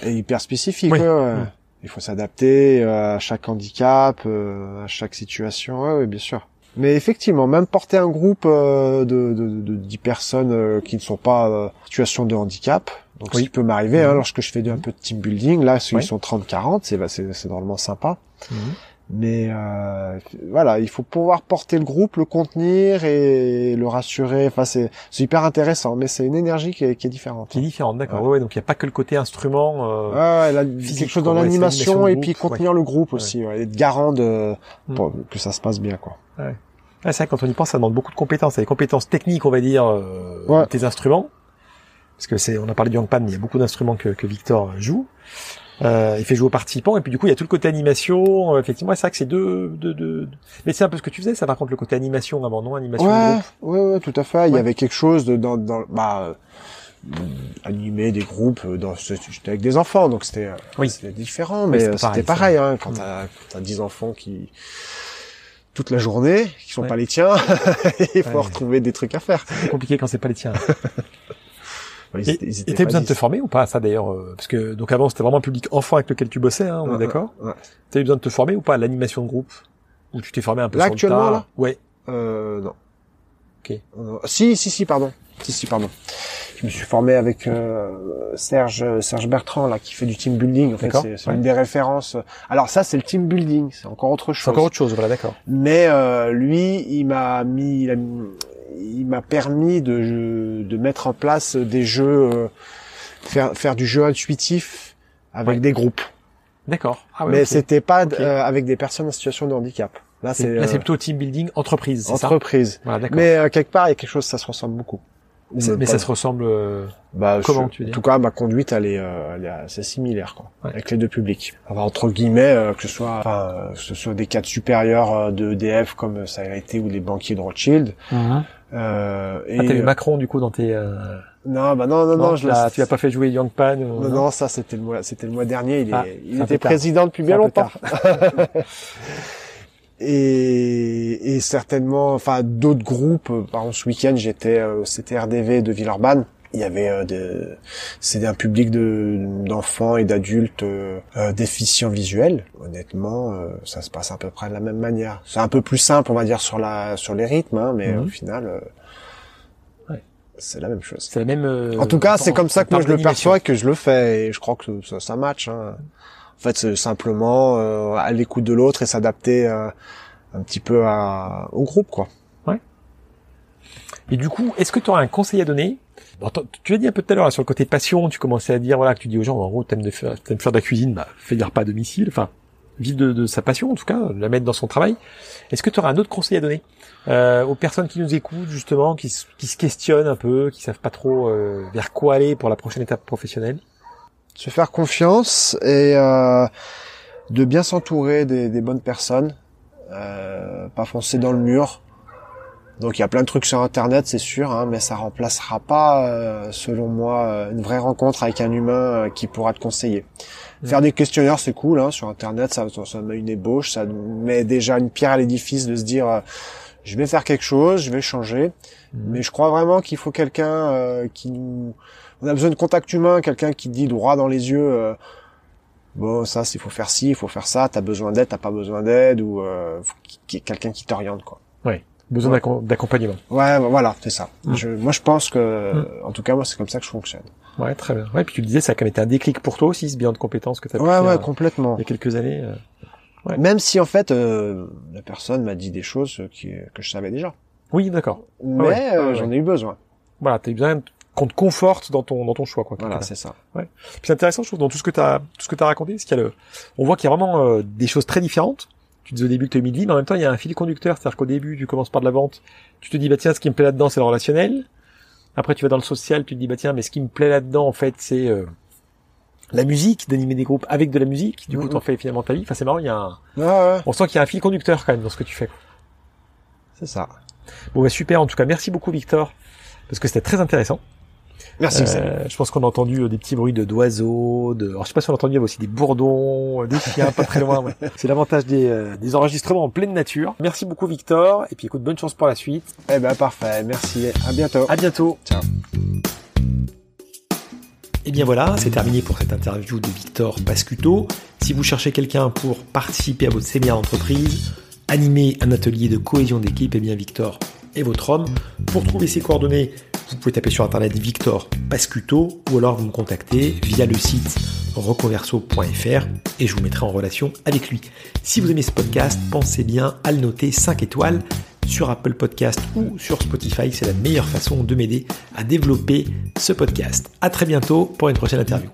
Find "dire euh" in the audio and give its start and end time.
39.60-40.64